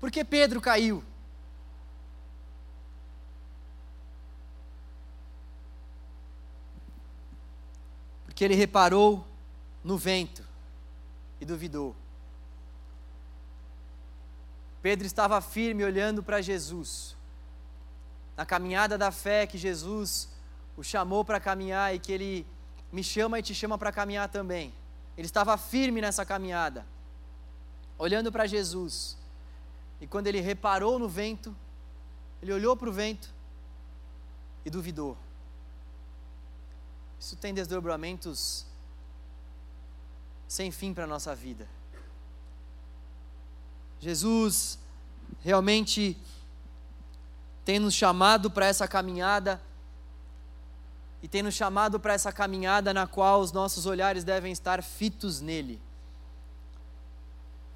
[0.00, 1.04] Por que Pedro caiu?
[8.24, 9.24] Porque ele reparou
[9.84, 10.42] no vento
[11.40, 11.94] e duvidou.
[14.82, 17.16] Pedro estava firme olhando para Jesus.
[18.36, 20.28] Na caminhada da fé que Jesus
[20.76, 22.46] o chamou para caminhar e que ele
[22.90, 24.74] me chama e te chama para caminhar também.
[25.16, 26.84] Ele estava firme nessa caminhada,
[27.96, 29.16] olhando para Jesus.
[30.00, 31.54] E quando ele reparou no vento,
[32.42, 33.32] ele olhou para o vento
[34.64, 35.16] e duvidou.
[37.20, 38.66] Isso tem desdobramentos
[40.48, 41.68] sem fim para a nossa vida.
[44.02, 44.80] Jesus
[45.44, 46.16] realmente
[47.64, 49.62] tem nos chamado para essa caminhada
[51.22, 55.40] e tem nos chamado para essa caminhada na qual os nossos olhares devem estar fitos
[55.40, 55.80] nele.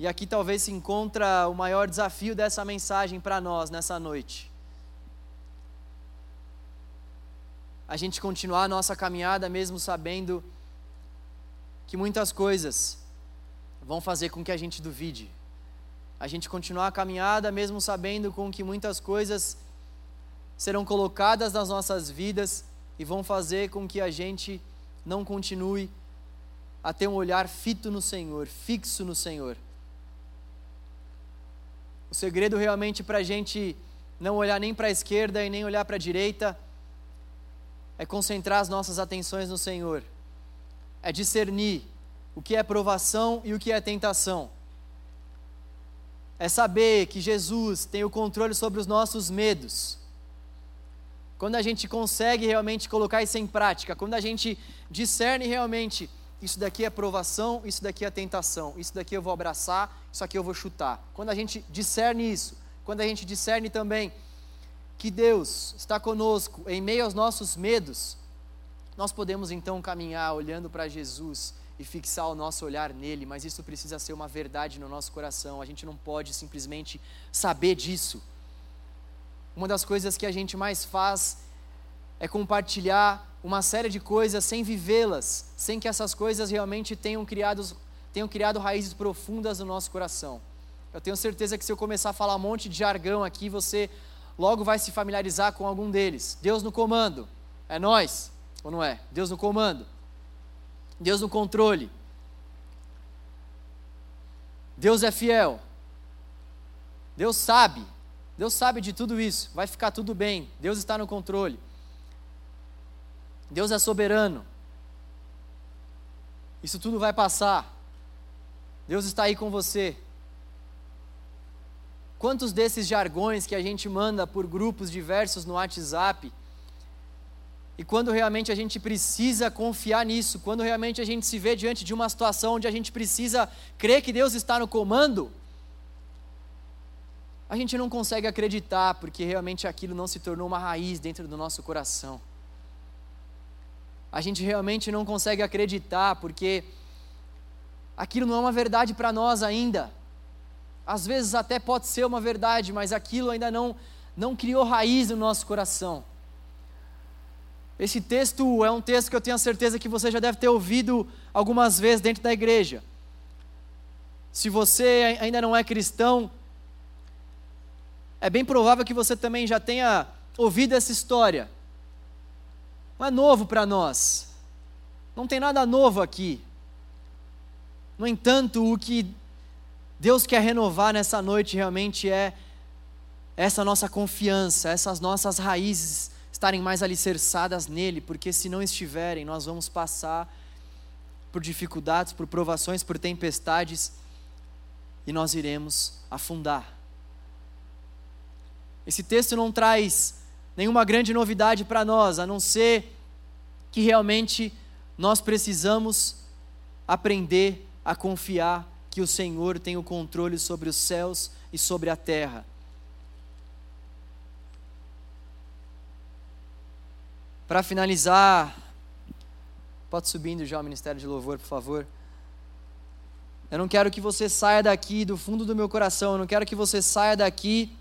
[0.01, 4.51] E aqui talvez se encontra o maior desafio dessa mensagem para nós nessa noite.
[7.87, 10.43] A gente continuar a nossa caminhada mesmo sabendo
[11.87, 12.99] que muitas coisas
[13.81, 15.36] vão fazer com que a gente duvide
[16.19, 19.57] a gente continuar a caminhada, mesmo sabendo com que muitas coisas
[20.57, 22.65] serão colocadas nas nossas vidas
[22.99, 24.61] e vão fazer com que a gente
[25.05, 25.91] não continue
[26.83, 29.57] a ter um olhar fito no Senhor, fixo no Senhor.
[32.11, 33.77] O segredo realmente para a gente
[34.19, 36.59] não olhar nem para a esquerda e nem olhar para a direita
[37.99, 40.03] é concentrar as nossas atenções no Senhor,
[41.03, 41.83] é discernir
[42.35, 44.51] o que é provação e o que é tentação,
[46.39, 49.99] é saber que Jesus tem o controle sobre os nossos medos.
[51.39, 54.59] Quando a gente consegue realmente colocar isso em prática, quando a gente
[54.91, 56.09] discerne realmente
[56.41, 60.37] isso daqui é provação, isso daqui é tentação, isso daqui eu vou abraçar, isso aqui
[60.37, 61.03] eu vou chutar.
[61.15, 64.13] Quando a gente discerne isso, quando a gente discerne também
[64.99, 68.17] que Deus está conosco em meio aos nossos medos,
[68.97, 73.63] nós podemos então caminhar olhando para Jesus e fixar o nosso olhar nele, mas isso
[73.63, 75.61] precisa ser uma verdade no nosso coração.
[75.61, 77.01] A gente não pode simplesmente
[77.31, 78.23] saber disso.
[79.55, 81.39] Uma das coisas que a gente mais faz
[82.19, 87.77] é compartilhar uma série de coisas sem vivê-las, sem que essas coisas realmente tenham criado,
[88.13, 90.41] tenham criado raízes profundas no nosso coração.
[90.93, 93.91] Eu tenho certeza que se eu começar a falar um monte de jargão aqui, você
[94.39, 96.39] logo vai se familiarizar com algum deles.
[96.41, 97.29] Deus no comando,
[97.69, 98.33] é nós,
[98.65, 98.99] ou não é?
[99.11, 99.87] Deus no comando,
[100.99, 101.91] Deus no controle,
[104.77, 105.61] Deus é fiel,
[107.17, 107.85] Deus sabe,
[108.37, 111.59] Deus sabe de tudo isso, vai ficar tudo bem, Deus está no controle,
[113.51, 114.45] Deus é soberano,
[116.63, 117.75] isso tudo vai passar,
[118.89, 119.97] Deus está aí com você.
[122.19, 126.33] Quantos desses jargões que a gente manda por grupos diversos no WhatsApp,
[127.79, 131.85] e quando realmente a gente precisa confiar nisso, quando realmente a gente se vê diante
[131.85, 135.31] de uma situação onde a gente precisa crer que Deus está no comando,
[137.51, 141.37] a gente não consegue acreditar, porque realmente aquilo não se tornou uma raiz dentro do
[141.37, 142.21] nosso coração.
[144.11, 146.65] A gente realmente não consegue acreditar, porque
[147.95, 149.93] aquilo não é uma verdade para nós ainda.
[150.87, 153.77] Às vezes até pode ser uma verdade, mas aquilo ainda não,
[154.17, 156.03] não criou raiz no nosso coração.
[157.79, 161.07] Esse texto é um texto que eu tenho certeza que você já deve ter ouvido
[161.33, 162.83] algumas vezes dentro da igreja.
[164.33, 166.31] Se você ainda não é cristão,
[168.21, 170.07] é bem provável que você também já tenha
[170.39, 171.51] ouvido essa história.
[172.99, 174.29] Não é novo para nós.
[175.15, 176.41] Não tem nada novo aqui.
[177.99, 179.15] No entanto, o que
[179.99, 182.33] Deus quer renovar nessa noite realmente é
[183.37, 189.47] essa nossa confiança, essas nossas raízes estarem mais alicerçadas nele, porque se não estiverem, nós
[189.47, 190.31] vamos passar
[191.33, 193.93] por dificuldades, por provações, por tempestades
[195.07, 196.77] e nós iremos afundar.
[198.87, 200.17] Esse texto não traz
[200.55, 202.95] nenhuma grande novidade para nós, a não ser
[203.73, 204.53] que realmente
[204.99, 206.17] nós precisamos
[206.87, 211.97] aprender a confiar que o Senhor tem o controle sobre os céus e sobre a
[211.97, 212.45] terra.
[217.47, 218.57] Para finalizar,
[219.89, 221.87] pode subindo já o Ministério de Louvor, por favor.
[223.51, 226.45] Eu não quero que você saia daqui do fundo do meu coração, eu não quero
[226.45, 227.77] que você saia daqui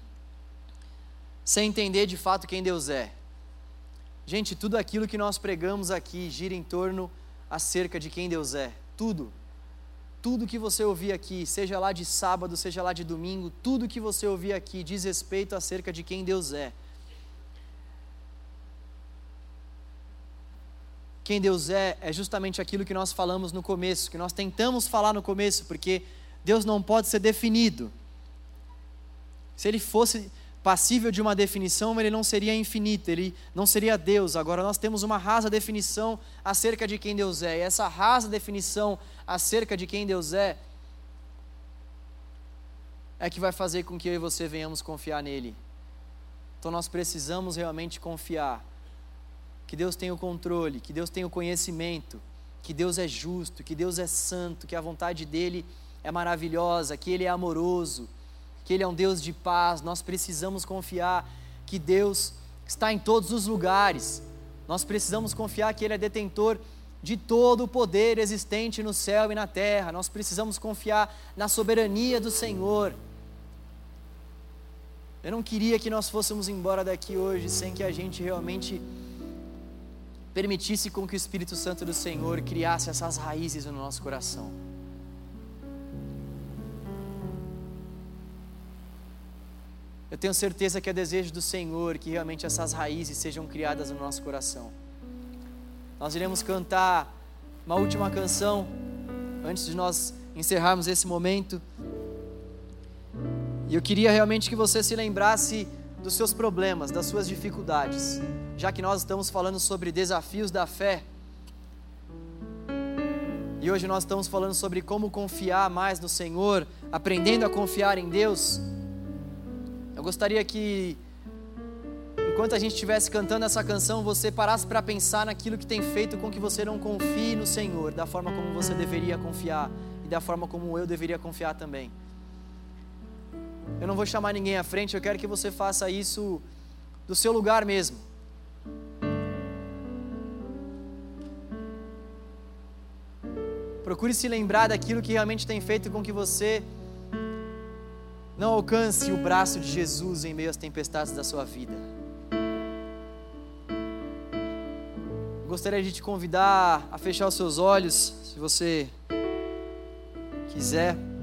[1.44, 3.12] sem entender de fato quem Deus é.
[4.26, 7.10] Gente, tudo aquilo que nós pregamos aqui gira em torno
[7.50, 8.72] acerca de quem Deus é.
[8.96, 9.32] Tudo
[10.26, 14.00] tudo que você ouvir aqui, seja lá de sábado, seja lá de domingo, tudo que
[14.00, 16.74] você ouvir aqui diz respeito acerca de quem Deus é.
[21.26, 25.12] Quem Deus é é justamente aquilo que nós falamos no começo, que nós tentamos falar
[25.12, 26.04] no começo, porque
[26.44, 27.92] Deus não pode ser definido.
[29.56, 34.36] Se ele fosse passível de uma definição, ele não seria infinito, ele não seria Deus.
[34.36, 37.58] Agora nós temos uma rasa definição acerca de quem Deus é.
[37.58, 40.56] E essa rasa definição acerca de quem Deus é
[43.20, 45.56] é que vai fazer com que eu e você venhamos confiar nele.
[46.60, 48.64] Então nós precisamos realmente confiar
[49.68, 52.22] que Deus tem o controle, que Deus tem o conhecimento,
[52.62, 55.66] que Deus é justo, que Deus é santo, que a vontade dele
[56.04, 58.08] é maravilhosa, que ele é amoroso,
[58.66, 61.30] que Ele é um Deus de paz, nós precisamos confiar
[61.68, 62.34] que Deus
[62.68, 64.24] está em todos os lugares,
[64.68, 66.58] nós precisamos confiar que Ele é detentor
[67.02, 72.20] de todo o poder existente no céu e na terra, nós precisamos confiar na soberania
[72.20, 72.96] do Senhor.
[75.24, 78.82] Eu não queria que nós fôssemos embora daqui hoje sem que a gente realmente
[80.36, 84.52] permitisse com que o Espírito Santo do Senhor criasse essas raízes no nosso coração.
[90.12, 93.98] Eu tenho certeza que é desejo do Senhor que realmente essas raízes sejam criadas no
[93.98, 94.74] nosso coração.
[95.98, 97.16] Nós iremos cantar
[97.66, 98.68] uma última canção
[99.42, 101.62] antes de nós encerrarmos esse momento.
[103.70, 105.66] E eu queria realmente que você se lembrasse
[106.06, 108.22] dos seus problemas, das suas dificuldades,
[108.56, 111.02] já que nós estamos falando sobre desafios da fé.
[113.60, 118.08] E hoje nós estamos falando sobre como confiar mais no Senhor, aprendendo a confiar em
[118.08, 118.62] Deus.
[119.96, 120.96] Eu gostaria que,
[122.32, 126.18] enquanto a gente estivesse cantando essa canção, você parasse para pensar naquilo que tem feito
[126.18, 129.72] com que você não confie no Senhor, da forma como você deveria confiar
[130.06, 131.90] e da forma como eu deveria confiar também.
[133.80, 136.42] Eu não vou chamar ninguém à frente, eu quero que você faça isso
[137.08, 137.98] do seu lugar mesmo.
[143.84, 146.64] Procure se lembrar daquilo que realmente tem feito com que você
[148.38, 151.74] não alcance o braço de Jesus em meio às tempestades da sua vida.
[155.48, 158.90] Gostaria de te convidar a fechar os seus olhos, se você
[160.50, 161.15] quiser.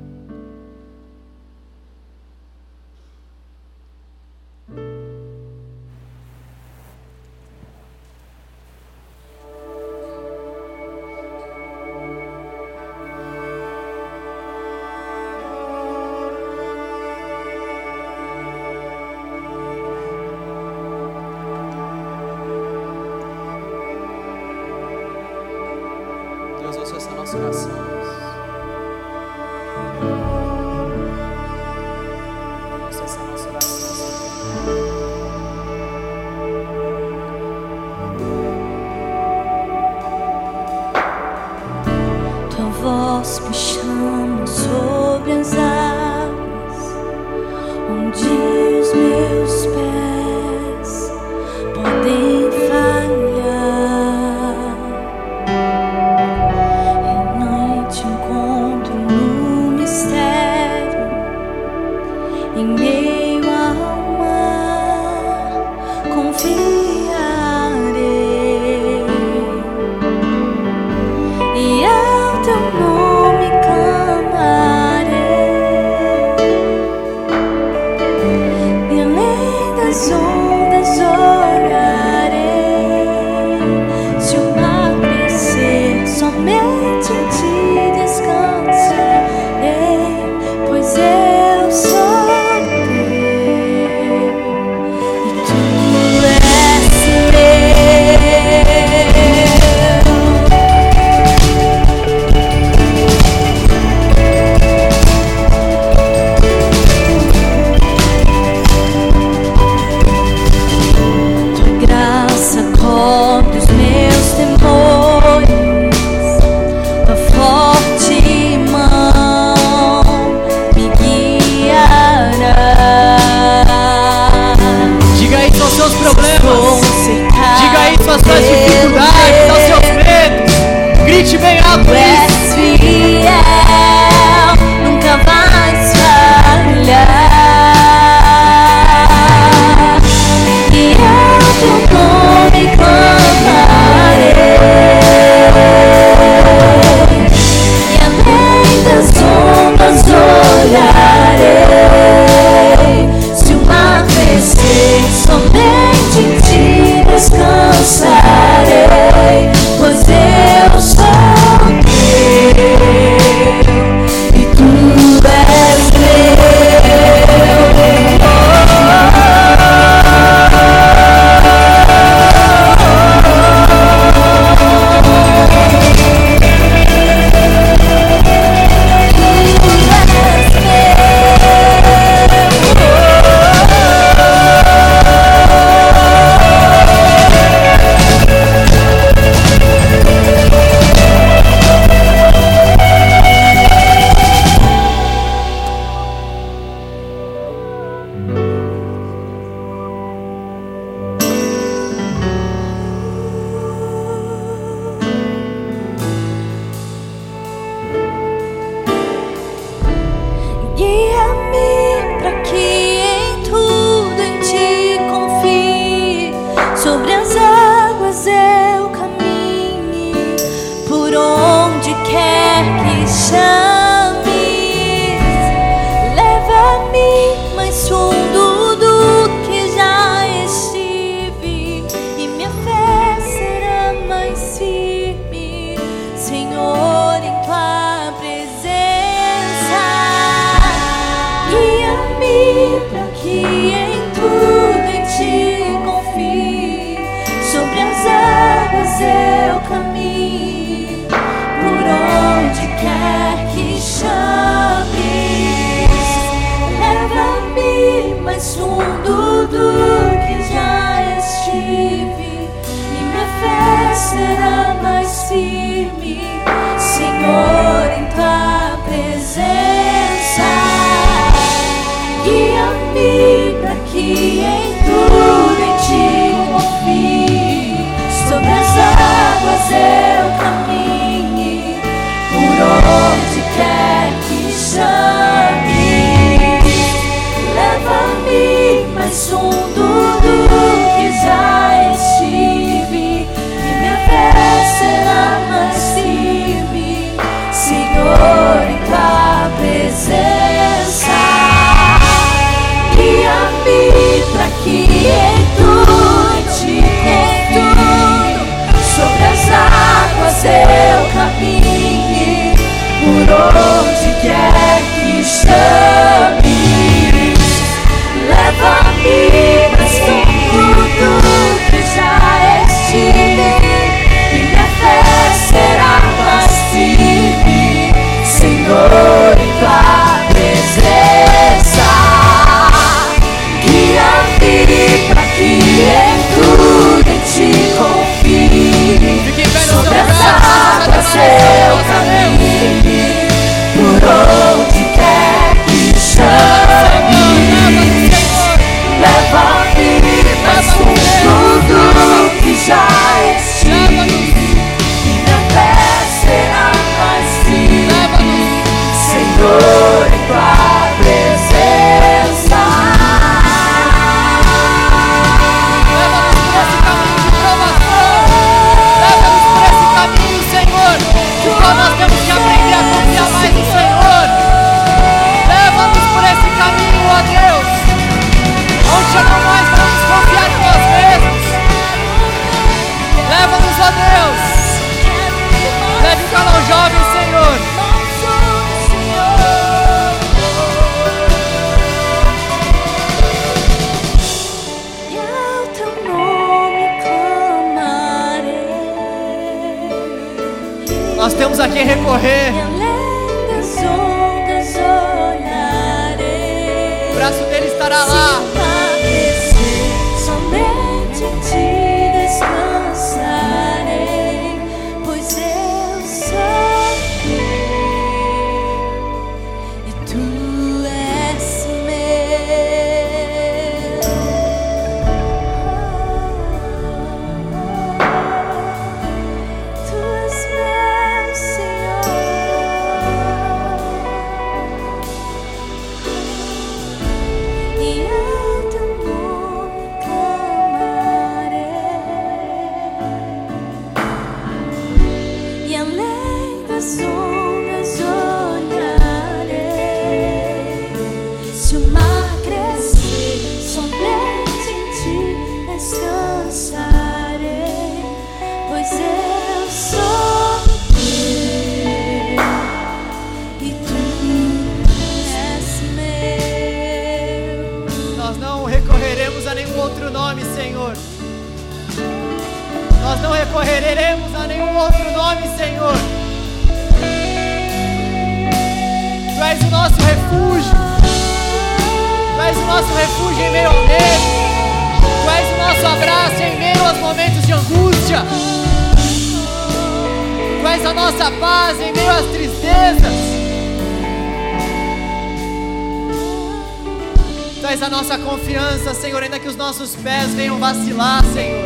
[499.83, 501.65] nossos pés venham vacilar, Senhor.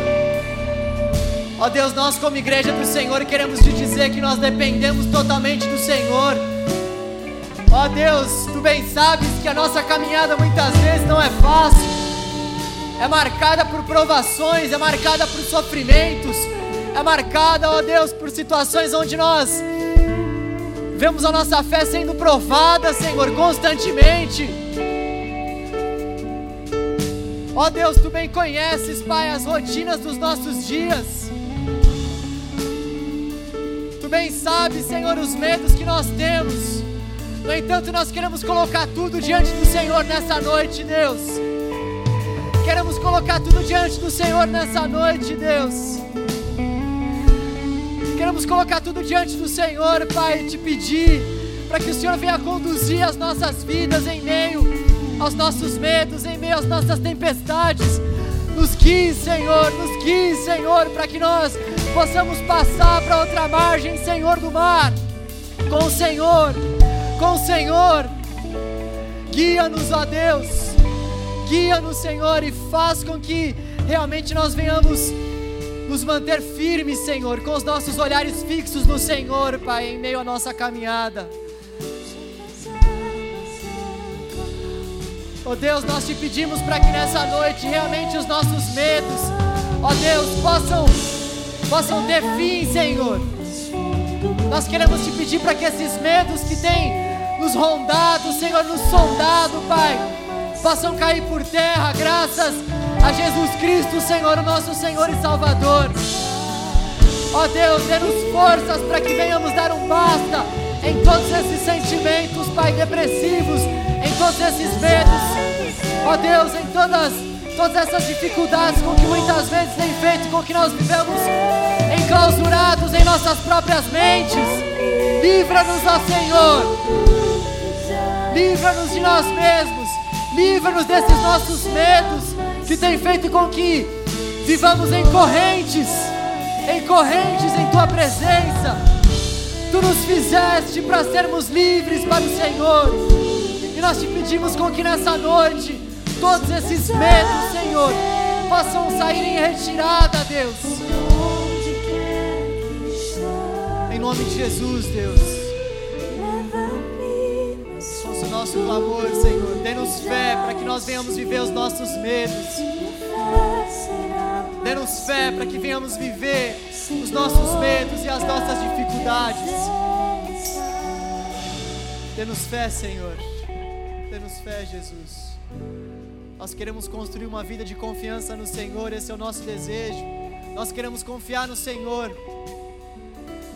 [1.59, 5.77] Ó Deus, nós como igreja do Senhor queremos te dizer que nós dependemos totalmente do
[5.77, 6.33] Senhor.
[7.71, 11.87] Ó Deus, tu bem sabes que a nossa caminhada muitas vezes não é fácil.
[12.99, 16.37] É marcada por provações, é marcada por sofrimentos,
[16.95, 19.61] é marcada, ó Deus, por situações onde nós
[20.95, 24.66] vemos a nossa fé sendo provada, Senhor, constantemente.
[27.59, 31.31] Ó Deus, tu bem conheces, Pai, as rotinas dos nossos dias.
[33.99, 36.83] Tu bem sabes, Senhor, os medos que nós temos.
[37.43, 41.19] No entanto, nós queremos colocar tudo diante do Senhor nessa noite, Deus.
[42.63, 45.97] Queremos colocar tudo diante do Senhor nessa noite, Deus.
[48.19, 51.23] Queremos colocar tudo diante do Senhor, Pai, e te pedir
[51.67, 54.76] para que o Senhor venha conduzir as nossas vidas em meio
[55.19, 57.99] aos nossos medos, em meio às nossas tempestades.
[58.55, 61.53] Nos guie, Senhor, nos guie, Senhor, para que nós
[61.93, 64.91] possamos passar para outra margem, Senhor do mar,
[65.69, 66.53] com o Senhor,
[67.19, 68.05] com o Senhor.
[69.31, 70.47] Guia-nos, ó Deus,
[71.47, 73.55] guia-nos, Senhor, e faz com que
[73.87, 75.11] realmente nós venhamos
[75.87, 80.23] nos manter firmes, Senhor, com os nossos olhares fixos no Senhor, Pai, em meio à
[80.23, 81.29] nossa caminhada.
[85.47, 89.21] Ó oh Deus, nós te pedimos para que nessa noite realmente os nossos medos,
[89.81, 90.85] ó oh Deus, possam,
[91.69, 93.21] possam ter fim, Senhor.
[94.49, 96.91] Nós queremos te pedir para que esses medos que têm
[97.39, 99.97] nos rondado, Senhor, nos sondado, Pai,
[100.61, 102.53] possam cair por terra, graças
[103.01, 105.89] a Jesus Cristo, Senhor, o nosso Senhor e Salvador.
[107.33, 110.45] Ó oh Deus, dê-nos forças para que venhamos dar um basta
[110.83, 113.61] em todos esses sentimentos, Pai, depressivos,
[114.17, 115.21] todos esses medos.
[116.05, 117.13] Ó Deus, em todas,
[117.55, 121.19] todas essas dificuldades com que muitas vezes tem feito com que nós vivemos
[122.01, 124.35] enclausurados em nossas próprias mentes.
[125.21, 126.77] Livra-nos, ó Senhor.
[128.33, 129.87] Livra-nos de nós mesmos.
[130.35, 132.35] Livra-nos desses nossos medos
[132.67, 133.87] que tem feito com que
[134.45, 135.87] vivamos em correntes,
[136.69, 138.77] em correntes em tua presença.
[139.71, 143.26] Tu nos fizeste para sermos livres para o Senhor.
[143.77, 145.79] E nós te pedimos com que nessa noite
[146.19, 147.91] todos esses medos, Senhor,
[148.49, 150.55] possam sair em retirada, Deus.
[153.93, 155.19] Em nome de Jesus, Deus.
[158.07, 159.57] Ouça o nosso clamor, Senhor.
[159.61, 162.47] Dê-nos fé para que nós venhamos viver os nossos medos.
[164.63, 166.55] Dê-nos fé para que venhamos viver
[167.03, 169.51] os nossos medos e as nossas dificuldades.
[172.15, 173.36] Dê-nos fé, Senhor.
[174.47, 175.37] Fé, Jesus.
[176.37, 179.99] Nós queremos construir uma vida de confiança no Senhor, esse é o nosso desejo.
[180.55, 182.15] Nós queremos confiar no Senhor.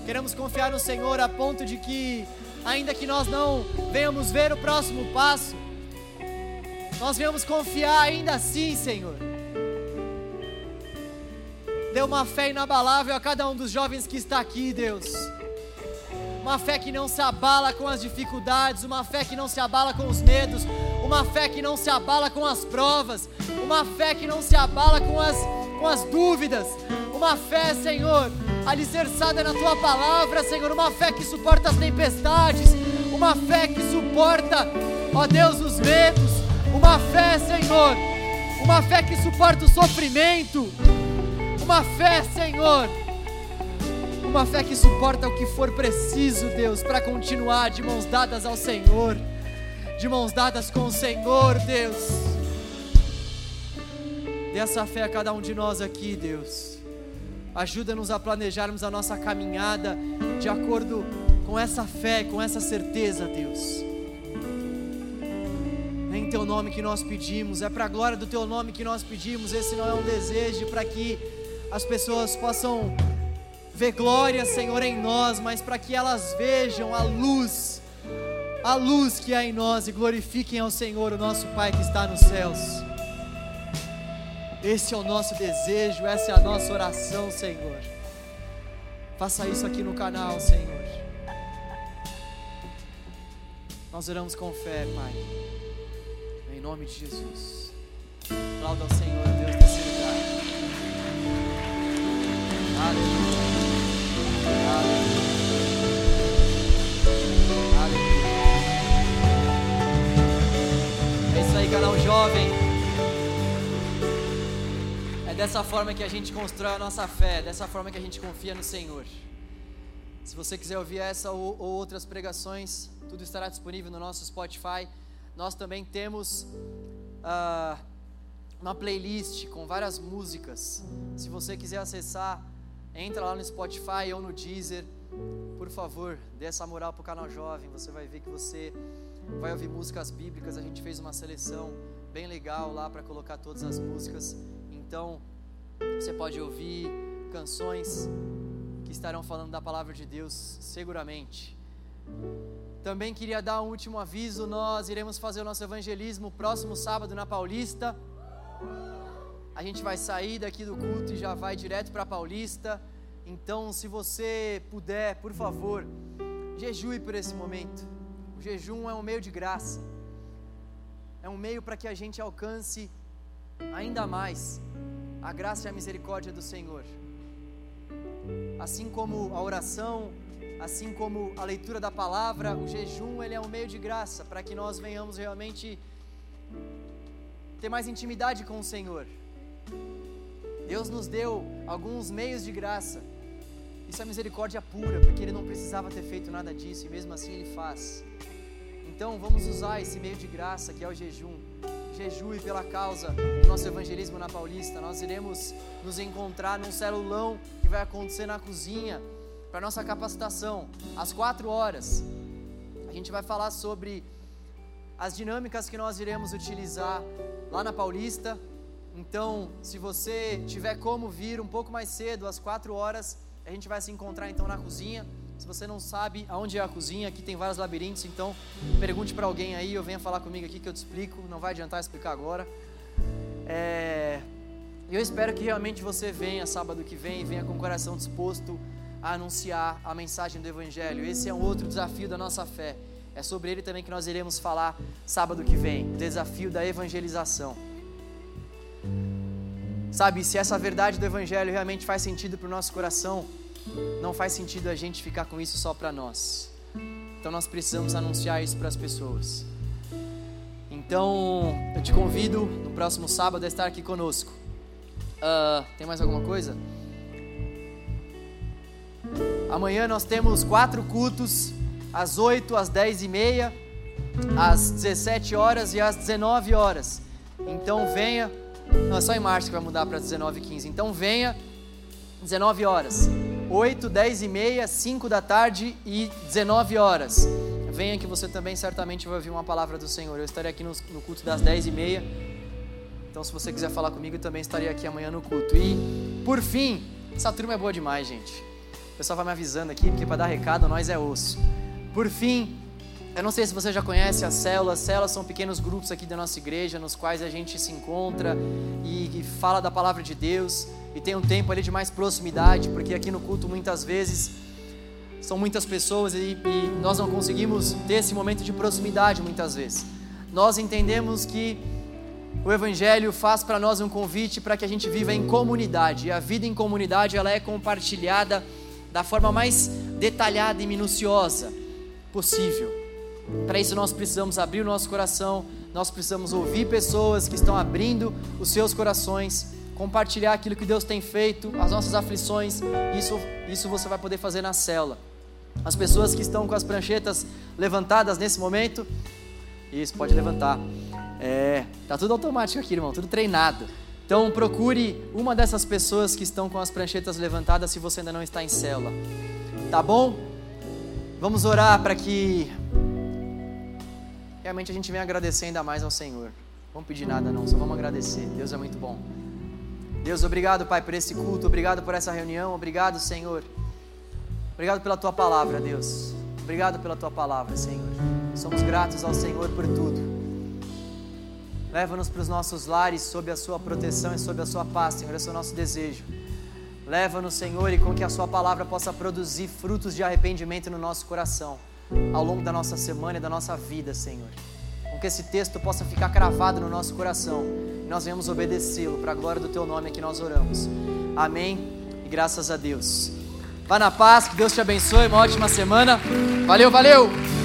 [0.05, 2.27] Queremos confiar no Senhor a ponto de que,
[2.65, 3.63] ainda que nós não
[3.93, 5.55] venhamos ver o próximo passo,
[6.99, 9.15] nós venhamos confiar ainda assim, Senhor.
[11.93, 15.09] Dê uma fé inabalável a cada um dos jovens que está aqui, Deus.
[16.41, 19.93] Uma fé que não se abala com as dificuldades, uma fé que não se abala
[19.93, 20.65] com os medos,
[21.03, 23.29] uma fé que não se abala com as provas,
[23.63, 25.37] uma fé que não se abala com as,
[25.79, 26.65] com as dúvidas,
[27.13, 28.31] uma fé, Senhor,
[28.65, 32.71] alicerçada na tua palavra, Senhor, uma fé que suporta as tempestades,
[33.11, 34.67] uma fé que suporta,
[35.13, 36.31] ó Deus, os medos,
[36.73, 37.95] uma fé, Senhor,
[38.63, 40.67] uma fé que suporta o sofrimento,
[41.61, 42.89] uma fé, Senhor,
[44.31, 48.55] uma fé que suporta o que for preciso, Deus, para continuar de mãos dadas ao
[48.55, 49.17] Senhor,
[49.99, 51.97] de mãos dadas com o Senhor, Deus.
[54.53, 56.77] Dê essa fé a cada um de nós aqui, Deus.
[57.53, 59.97] Ajuda-nos a planejarmos a nossa caminhada
[60.39, 61.03] de acordo
[61.45, 63.83] com essa fé, com essa certeza, Deus.
[66.13, 68.85] É em Teu nome que nós pedimos, é para a glória do Teu nome que
[68.85, 69.51] nós pedimos.
[69.51, 71.19] Esse não é um desejo para que
[71.69, 72.95] as pessoas possam
[73.81, 77.81] ver glória, Senhor, em nós, mas para que elas vejam a luz,
[78.63, 82.05] a luz que há em nós e glorifiquem ao Senhor, o nosso Pai que está
[82.05, 82.59] nos céus.
[84.63, 87.79] Esse é o nosso desejo, essa é a nossa oração, Senhor.
[89.17, 90.85] Faça isso aqui no canal, Senhor.
[93.91, 95.13] Nós oramos com fé, Pai.
[96.55, 97.73] Em nome de Jesus.
[98.57, 100.17] Aplauda ao Senhor, Deus desse lugar.
[102.87, 103.50] Aleluia.
[111.35, 112.49] É isso aí, canal jovem.
[115.27, 118.19] É dessa forma que a gente constrói a nossa fé, dessa forma que a gente
[118.19, 119.05] confia no Senhor.
[120.23, 124.87] Se você quiser ouvir essa ou, ou outras pregações, tudo estará disponível no nosso Spotify.
[125.35, 126.43] Nós também temos
[127.23, 127.77] uh,
[128.61, 130.83] uma playlist com várias músicas.
[131.17, 132.45] Se você quiser acessar,
[132.93, 134.85] entra lá no Spotify ou no Deezer.
[135.57, 137.69] Por favor, dê essa moral para o canal Jovem.
[137.69, 138.73] Você vai ver que você
[139.39, 140.57] vai ouvir músicas bíblicas.
[140.57, 141.73] A gente fez uma seleção
[142.11, 144.35] bem legal lá para colocar todas as músicas.
[144.71, 145.21] Então,
[145.99, 146.89] você pode ouvir
[147.31, 148.09] canções
[148.83, 151.57] que estarão falando da palavra de Deus seguramente.
[152.83, 157.25] Também queria dar um último aviso: nós iremos fazer o nosso evangelismo próximo sábado na
[157.25, 157.95] Paulista.
[159.53, 162.81] A gente vai sair daqui do culto e já vai direto para Paulista.
[163.25, 165.85] Então, se você puder, por favor,
[166.57, 167.87] jejue por esse momento.
[168.37, 169.79] O jejum é um meio de graça,
[171.21, 172.89] é um meio para que a gente alcance
[173.75, 174.59] ainda mais
[175.21, 176.83] a graça e a misericórdia do Senhor.
[178.59, 180.11] Assim como a oração,
[180.59, 184.41] assim como a leitura da palavra, o jejum ele é um meio de graça para
[184.41, 185.77] que nós venhamos realmente
[187.59, 189.05] ter mais intimidade com o Senhor.
[190.71, 193.01] Deus nos deu alguns meios de graça.
[193.89, 197.33] Isso é misericórdia pura, porque Ele não precisava ter feito nada disso e mesmo assim
[197.33, 198.05] Ele faz.
[198.87, 201.37] Então vamos usar esse meio de graça que é o jejum.
[201.97, 204.79] Jejue pela causa do nosso evangelismo na Paulista.
[204.79, 205.53] Nós iremos
[205.83, 209.01] nos encontrar num celulão que vai acontecer na cozinha
[209.51, 212.01] para nossa capacitação às quatro horas.
[212.87, 214.05] A gente vai falar sobre
[214.97, 217.03] as dinâmicas que nós iremos utilizar
[217.51, 218.39] lá na Paulista.
[218.95, 223.67] Então, se você tiver como vir um pouco mais cedo, às quatro horas, a gente
[223.67, 225.05] vai se encontrar então na cozinha.
[225.37, 228.35] Se você não sabe aonde é a cozinha, aqui tem vários labirintos, então
[228.79, 231.17] pergunte para alguém aí, ou venha falar comigo aqui que eu te explico.
[231.29, 232.47] Não vai adiantar explicar agora.
[233.47, 234.21] É...
[234.91, 238.59] Eu espero que realmente você venha sábado que vem, venha com o coração disposto
[239.01, 241.03] a anunciar a mensagem do Evangelho.
[241.05, 242.75] Esse é um outro desafio da nossa fé.
[243.15, 245.93] É sobre ele também que nós iremos falar sábado que vem.
[245.93, 247.70] O desafio da evangelização.
[249.91, 253.25] Sabe, se essa verdade do Evangelho realmente faz sentido para o nosso coração,
[254.01, 256.49] não faz sentido a gente ficar com isso só para nós.
[257.19, 259.45] Então nós precisamos anunciar isso para as pessoas.
[260.69, 264.31] Então eu te convido no próximo sábado a estar aqui conosco.
[265.17, 266.55] Uh, tem mais alguma coisa?
[269.51, 271.53] Amanhã nós temos quatro cultos,
[271.93, 273.53] às 8, às 10 e meia,
[274.37, 277.01] às 17 horas e às 19 horas.
[277.45, 278.31] Então venha.
[278.89, 280.67] Não, é só em março que vai mudar para 19 e 15.
[280.67, 281.35] Então venha,
[282.21, 283.09] 19 horas.
[283.49, 287.27] 8, 10 e meia, 5 da tarde e 19 horas.
[287.71, 290.17] Venha que você também certamente vai ouvir uma palavra do Senhor.
[290.17, 292.03] Eu estarei aqui no, no culto das 10 e meia.
[293.09, 295.55] Então, se você quiser falar comigo, eu também estarei aqui amanhã no culto.
[295.57, 296.81] E, por fim,
[297.13, 298.31] essa turma é boa demais, gente.
[298.93, 301.37] O pessoal vai me avisando aqui, porque para dar recado, nós é osso.
[301.93, 302.57] Por fim,
[303.15, 304.79] eu não sei se você já conhece as células.
[304.79, 308.37] Células são pequenos grupos aqui da nossa igreja, nos quais a gente se encontra
[308.83, 312.69] e, e fala da palavra de Deus e tem um tempo ali de mais proximidade,
[312.69, 314.31] porque aqui no culto muitas vezes
[315.21, 319.85] são muitas pessoas e, e nós não conseguimos ter esse momento de proximidade muitas vezes.
[320.31, 321.57] Nós entendemos que
[322.45, 326.07] o Evangelho faz para nós um convite para que a gente viva em comunidade.
[326.07, 328.43] E a vida em comunidade ela é compartilhada
[328.91, 329.67] da forma mais
[329.99, 331.51] detalhada e minuciosa
[332.11, 332.80] possível.
[333.47, 338.13] Para isso nós precisamos abrir o nosso coração, nós precisamos ouvir pessoas que estão abrindo
[338.39, 342.61] os seus corações compartilhar aquilo que Deus tem feito, as nossas aflições,
[342.95, 343.19] isso,
[343.49, 344.95] isso você vai poder fazer na cela.
[345.65, 347.25] As pessoas que estão com as pranchetas
[347.57, 348.85] levantadas nesse momento,
[349.73, 350.59] isso, pode levantar.
[351.19, 353.65] É, tá tudo automático aqui, irmão, tudo treinado.
[354.05, 358.21] Então procure uma dessas pessoas que estão com as pranchetas levantadas se você ainda não
[358.21, 358.91] está em cela.
[359.71, 360.15] Tá bom?
[361.19, 362.51] Vamos orar para que
[364.43, 366.31] realmente a gente venha agradecer ainda mais ao Senhor.
[366.73, 368.25] Vamos pedir nada não, só vamos agradecer.
[368.37, 368.97] Deus é muito bom.
[370.03, 373.43] Deus, obrigado, Pai, por esse culto, obrigado por essa reunião, obrigado, Senhor.
[374.53, 376.13] Obrigado pela tua palavra, Deus.
[376.41, 377.87] Obrigado pela tua palavra, Senhor.
[378.35, 379.99] Somos gratos ao Senhor por tudo.
[381.71, 385.13] Leva-nos para os nossos lares sob a sua proteção e sob a sua paz, Senhor.
[385.15, 386.03] Esse é o nosso desejo.
[386.85, 391.05] Leva-nos, Senhor, e com que a sua palavra possa produzir frutos de arrependimento no nosso
[391.05, 391.57] coração,
[392.13, 394.29] ao longo da nossa semana e da nossa vida, Senhor.
[394.91, 397.43] Com que esse texto possa ficar cravado no nosso coração
[397.91, 400.69] nós venhamos obedecê-lo, para a glória do teu nome é que nós oramos.
[401.13, 401.59] Amém
[402.05, 403.11] e graças a Deus.
[403.67, 405.99] Vá na paz, que Deus te abençoe, uma ótima semana.
[406.47, 407.40] Valeu, valeu!